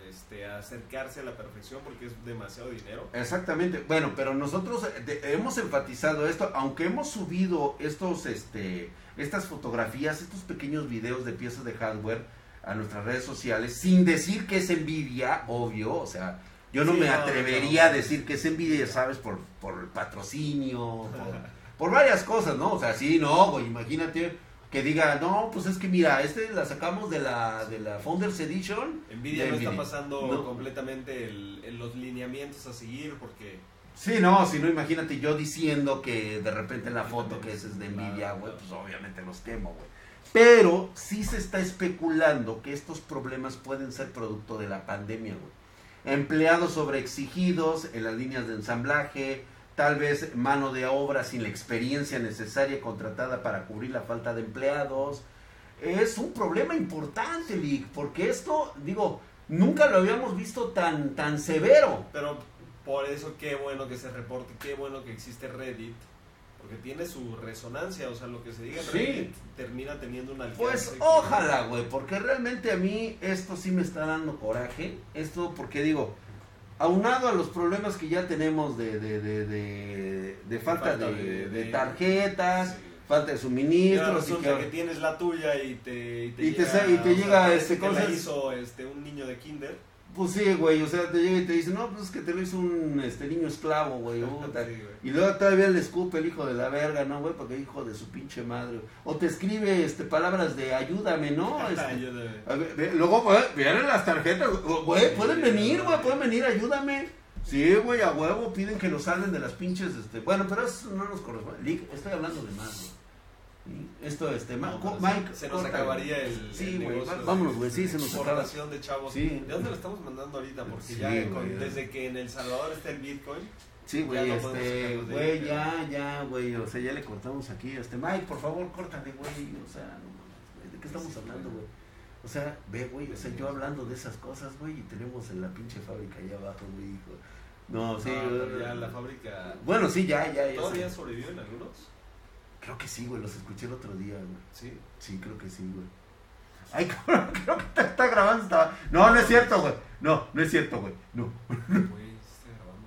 este, 0.09 0.45
acercarse 0.45 1.21
a 1.21 1.23
la 1.23 1.31
perfección 1.35 1.81
porque 1.83 2.05
es 2.07 2.25
demasiado 2.25 2.69
dinero. 2.69 3.07
Exactamente. 3.13 3.83
Bueno, 3.87 4.11
pero 4.15 4.33
nosotros 4.33 4.83
eh, 4.83 5.01
de- 5.05 5.33
hemos 5.33 5.57
enfatizado 5.57 6.27
esto, 6.27 6.51
aunque 6.53 6.85
hemos 6.85 7.09
subido 7.09 7.75
estos, 7.79 8.25
este, 8.25 8.91
estas 9.17 9.45
fotografías, 9.45 10.21
estos 10.21 10.41
pequeños 10.41 10.89
videos 10.89 11.25
de 11.25 11.31
piezas 11.31 11.63
de 11.63 11.73
hardware 11.73 12.25
a 12.63 12.75
nuestras 12.75 13.03
redes 13.05 13.23
sociales, 13.23 13.73
sin 13.75 14.05
decir 14.05 14.45
que 14.45 14.57
es 14.57 14.69
envidia, 14.69 15.43
obvio, 15.47 15.93
o 15.95 16.05
sea, 16.05 16.39
yo 16.71 16.85
no 16.85 16.93
Sí, 16.93 16.99
me 16.99 17.07
no, 17.07 17.13
atrevería 17.13 17.85
no. 17.85 17.89
a 17.89 17.93
decir 17.93 18.25
que 18.25 18.33
es 18.33 18.45
envidia, 18.45 18.85
sabes, 18.87 19.17
por, 19.17 19.39
por 19.61 19.79
el 19.79 19.87
patrocinio, 19.87 21.09
por, 21.11 21.11
por 21.83 21.91
varias 21.91 22.23
cosas, 22.23 22.55
¿no? 22.57 22.71
O 22.71 22.79
sea, 22.79 22.93
sí, 22.93 23.19
no, 23.19 23.51
güey, 23.51 23.65
imagínate 23.65 24.37
que 24.71 24.81
diga, 24.81 25.15
no, 25.19 25.49
pues 25.51 25.65
es 25.65 25.77
que 25.77 25.89
mira, 25.89 26.21
este 26.21 26.49
la 26.53 26.63
sacamos 26.65 27.09
de 27.09 27.19
la, 27.19 27.65
de 27.65 27.77
la 27.79 27.99
Founders 27.99 28.39
Edition. 28.39 29.01
Nvidia 29.13 29.47
no 29.47 29.55
está 29.55 29.75
pasando 29.75 30.25
No. 30.27 30.45
completamente 30.45 31.25
el- 31.25 31.61
el- 31.65 31.77
los 31.77 31.93
lineamientos 31.97 32.65
a 32.67 32.71
seguir 32.73 33.15
porque 33.19 33.59
Sí, 33.95 34.13
no, 34.21 34.45
si 34.45 34.59
no, 34.59 34.69
imagínate 34.69 35.19
yo 35.19 35.35
diciendo 35.35 36.01
que 36.01 36.39
de 36.41 36.51
repente 36.51 36.87
en 36.87 36.95
la 36.95 37.03
foto 37.03 37.41
que 37.41 37.51
es 37.51 37.77
de 37.77 37.89
Nvidia, 37.89 38.31
güey, 38.31 38.53
pues 38.53 38.71
obviamente 38.71 39.21
los 39.21 39.39
quemo, 39.39 39.73
güey. 39.73 39.85
Pero 40.31 40.89
sí 40.93 41.25
se 41.25 41.35
está 41.37 41.59
especulando 41.59 42.61
que 42.61 42.71
estos 42.71 43.01
problemas 43.01 43.57
pueden 43.57 43.91
ser 43.91 44.13
producto 44.13 44.57
de 44.57 44.69
la 44.69 44.85
pandemia, 44.85 45.33
güey. 45.33 46.15
Empleados 46.15 46.71
sobreexigidos 46.75 47.89
en 47.93 48.05
las 48.05 48.13
líneas 48.13 48.47
de 48.47 48.53
ensamblaje, 48.55 49.43
tal 49.75 49.95
vez 49.95 50.35
mano 50.35 50.71
de 50.71 50.85
obra 50.85 51.23
sin 51.23 51.43
la 51.43 51.49
experiencia 51.49 52.19
necesaria 52.19 52.79
contratada 52.79 53.41
para 53.41 53.65
cubrir 53.65 53.91
la 53.91 54.01
falta 54.01 54.33
de 54.33 54.41
empleados. 54.41 55.23
Es 55.81 56.17
un 56.17 56.31
problema 56.33 56.75
importante, 56.75 57.55
Lick, 57.55 57.87
porque 57.87 58.29
esto, 58.29 58.73
digo, 58.83 59.19
nunca 59.49 59.87
lo 59.87 59.97
habíamos 59.97 60.37
visto 60.37 60.69
tan, 60.69 61.15
tan 61.15 61.39
severo. 61.39 62.05
Pero 62.13 62.37
por 62.85 63.05
eso 63.05 63.35
qué 63.39 63.55
bueno 63.55 63.87
que 63.87 63.97
se 63.97 64.09
reporte, 64.11 64.53
qué 64.61 64.75
bueno 64.75 65.03
que 65.03 65.11
existe 65.11 65.47
Reddit, 65.47 65.95
porque 66.59 66.75
tiene 66.77 67.05
su 67.05 67.35
resonancia, 67.37 68.09
o 68.09 68.15
sea, 68.15 68.27
lo 68.27 68.43
que 68.43 68.53
se 68.53 68.63
diga 68.63 68.81
Sí. 68.81 68.97
Reddit 68.97 69.35
termina 69.57 69.99
teniendo 69.99 70.33
un 70.33 70.41
alcance. 70.41 70.63
Pues 70.63 70.95
ojalá, 70.99 71.67
güey, 71.67 71.83
porque 71.89 72.19
realmente 72.19 72.71
a 72.71 72.77
mí 72.77 73.17
esto 73.21 73.57
sí 73.57 73.71
me 73.71 73.81
está 73.81 74.05
dando 74.05 74.37
coraje. 74.39 74.97
Esto 75.13 75.53
porque 75.55 75.81
digo, 75.81 76.15
aunado 76.83 77.27
a 77.29 77.33
los 77.33 77.47
problemas 77.47 77.95
que 77.97 78.09
ya 78.09 78.27
tenemos 78.27 78.77
de, 78.77 78.99
de, 78.99 79.19
de, 79.21 79.45
de, 79.47 80.37
de 80.49 80.59
falta, 80.59 80.91
Falta 80.91 81.07
de, 81.11 81.65
tarjetas, 81.71 82.69
Sí. 82.71 82.75
falta 83.07 83.31
de 83.31 83.37
suministros, 83.37 84.29
y 84.29 84.33
que- 84.35 84.57
que 84.57 84.65
tienes 84.65 84.99
la 84.99 85.17
tuya 85.17 85.55
y 85.63 85.75
te, 85.75 86.25
y 86.25 86.31
te 86.31 86.43
Y 86.43 86.51
llega, 86.51 86.87
y 86.89 86.97
te 86.97 87.15
llega, 87.15 87.53
este, 87.53 87.79
la 87.79 88.09
hizo 88.09 88.51
este, 88.51 88.85
un 88.85 89.03
niño 89.03 89.25
de 89.25 89.37
kinder. 89.37 89.77
Pues 90.15 90.31
sí, 90.31 90.53
güey, 90.53 90.81
o 90.81 90.87
sea, 90.87 91.11
te 91.11 91.17
llega 91.19 91.37
y 91.39 91.45
te 91.45 91.53
dice, 91.53 91.71
no, 91.71 91.89
pues 91.89 92.03
es 92.05 92.11
que 92.11 92.19
te 92.21 92.33
lo 92.33 92.41
hizo 92.41 92.57
un 92.59 93.01
este, 93.03 93.27
niño 93.27 93.47
esclavo, 93.47 93.97
güey. 93.99 94.21
puta". 94.21 94.65
Sí, 94.65 94.71
güey. 94.71 94.93
Y 95.03 95.09
luego 95.11 95.35
todavía 95.37 95.69
le 95.69 95.79
escupe 95.79 96.19
el 96.19 96.27
hijo 96.27 96.45
de 96.45 96.53
la 96.53 96.69
verga, 96.69 97.03
¿no, 97.05 97.19
güey? 97.21 97.33
Porque 97.33 97.57
hijo 97.57 97.83
de 97.83 97.93
su 97.93 98.09
pinche 98.09 98.43
madre. 98.43 98.79
O 99.03 99.15
te 99.17 99.25
escribe 99.25 99.83
este 99.83 100.03
palabras 100.03 100.55
de 100.55 100.73
ayúdame, 100.73 101.31
¿no? 101.31 101.57
Este, 101.69 101.81
Ayúdame. 101.81 102.29
A 102.47 102.55
ver, 102.55 102.73
ve- 102.75 102.91
luego, 102.95 103.21
güey, 103.21 103.39
vean 103.55 103.85
las 103.87 104.05
tarjetas, 104.05 104.49
güey, 104.85 105.15
pueden 105.15 105.41
venir, 105.41 105.81
güey, 105.81 106.01
pueden 106.01 106.19
venir, 106.19 106.43
ayúdame. 106.45 107.07
Sí, 107.45 107.75
güey, 107.75 107.99
a 108.01 108.11
huevo, 108.11 108.53
piden 108.53 108.77
que 108.79 108.87
los 108.87 109.03
salven 109.03 109.33
de 109.33 109.39
las 109.39 109.51
pinches, 109.51 109.95
este, 109.95 110.21
bueno, 110.21 110.45
pero 110.47 110.65
eso 110.65 110.89
no 110.91 111.03
nos 111.03 111.19
corresponde. 111.19 111.81
Estoy 111.93 112.13
hablando 112.13 112.41
de 112.41 112.51
más, 112.53 112.77
güey. 112.79 112.92
Esto, 114.01 114.29
este, 114.29 114.57
Ma- 114.57 114.77
No, 114.83 114.97
Mike. 114.99 115.33
se 115.33 115.47
nos 115.47 115.63
acabaría 115.63 116.17
el, 116.17 116.53
Sí, 116.53 116.77
güey, 116.83 117.01
vámonos, 117.25 117.55
güey, 117.55 117.71
sí, 117.71 117.87
se 117.87 117.97
nos 117.97 118.13
acaba. 118.15 118.43
de 118.43 118.81
chavos. 118.81 119.13
Sí. 119.13 119.41
¿De 119.47 119.53
dónde 119.53 119.69
lo 119.69 119.75
estamos 119.75 120.01
mandando 120.01 120.37
ahorita? 120.39 120.65
Porque 120.65 120.83
Sí, 120.83 120.95
ya 120.99 121.29
con- 121.29 121.49
ya. 121.49 121.57
desde 121.59 121.89
que 121.89 122.07
en 122.07 122.17
El 122.17 122.29
Salvador 122.29 122.73
está 122.73 122.89
el 122.89 122.97
Bitcoin, 122.99 123.39
Sí, 123.85 123.99
Ya 123.99 124.05
güey, 124.05 124.27
no 124.29 124.35
este, 124.35 124.59
de 124.59 124.97
güey, 125.01 125.31
ahí, 125.31 125.45
ya, 125.45 125.87
ya, 125.89 126.23
güey, 126.23 126.55
o 126.55 126.65
sea, 126.65 126.79
ya 126.79 126.93
le 126.93 127.03
cortamos 127.03 127.49
aquí, 127.49 127.71
este, 127.71 127.97
Mike, 127.97 128.25
por 128.29 128.39
favor, 128.39 128.69
córtale, 128.71 129.11
güey, 129.11 129.29
o 129.29 129.69
sea, 129.71 129.83
no 129.83 130.09
mames, 130.09 130.71
¿de 130.73 130.79
qué 130.79 130.87
estamos 130.87 131.15
hablando, 131.17 131.49
güey. 131.49 131.65
O 132.23 132.27
sea, 132.29 132.57
ve, 132.71 132.85
güey, 132.85 133.11
o 133.11 133.17
sea, 133.17 133.35
yo 133.35 133.49
hablando 133.49 133.83
de 133.85 133.95
esas 133.95 134.15
cosas, 134.17 134.57
güey, 134.57 134.79
y 134.79 134.81
tenemos 134.83 135.29
en 135.31 135.41
la 135.41 135.49
pinche 135.53 135.79
fábrica 135.81 136.15
allá 136.19 136.37
abajo, 136.37 136.65
güey, 136.75 136.91
hijo. 136.91 137.11
No, 137.67 137.99
sí, 137.99 138.09
güey. 138.09 138.59
ya 138.61 138.73
la 138.75 138.89
fábrica. 138.89 139.55
Bueno, 139.65 139.89
sí, 139.89 140.05
ya, 140.07 140.31
ya, 140.33 140.49
ya. 140.49 140.55
¿Todavía 140.61 140.89
sobreviven 140.89 141.37
algunos? 141.39 141.89
Creo 142.63 142.77
que 142.77 142.87
sí, 142.87 143.05
güey, 143.07 143.21
los 143.21 143.35
escuché 143.35 143.65
el 143.65 143.73
otro 143.73 143.91
día, 143.93 144.15
güey. 144.15 144.27
Sí. 144.53 144.79
Sí, 144.97 145.19
creo 145.21 145.37
que 145.37 145.49
sí, 145.49 145.69
güey. 145.73 145.85
Ay, 146.71 146.85
cabrón, 147.05 147.29
creo 147.43 147.57
que 147.57 147.63
te 147.75 147.81
está 147.81 148.07
grabando. 148.07 148.43
Estaba... 148.43 148.73
No, 148.89 149.09
no 149.09 149.19
es 149.19 149.27
cierto, 149.27 149.61
güey. 149.61 149.73
No, 149.99 150.27
no 150.33 150.41
es 150.41 150.49
cierto, 150.49 150.79
güey. 150.79 150.93
No. 151.13 151.29
Güey, 151.49 152.12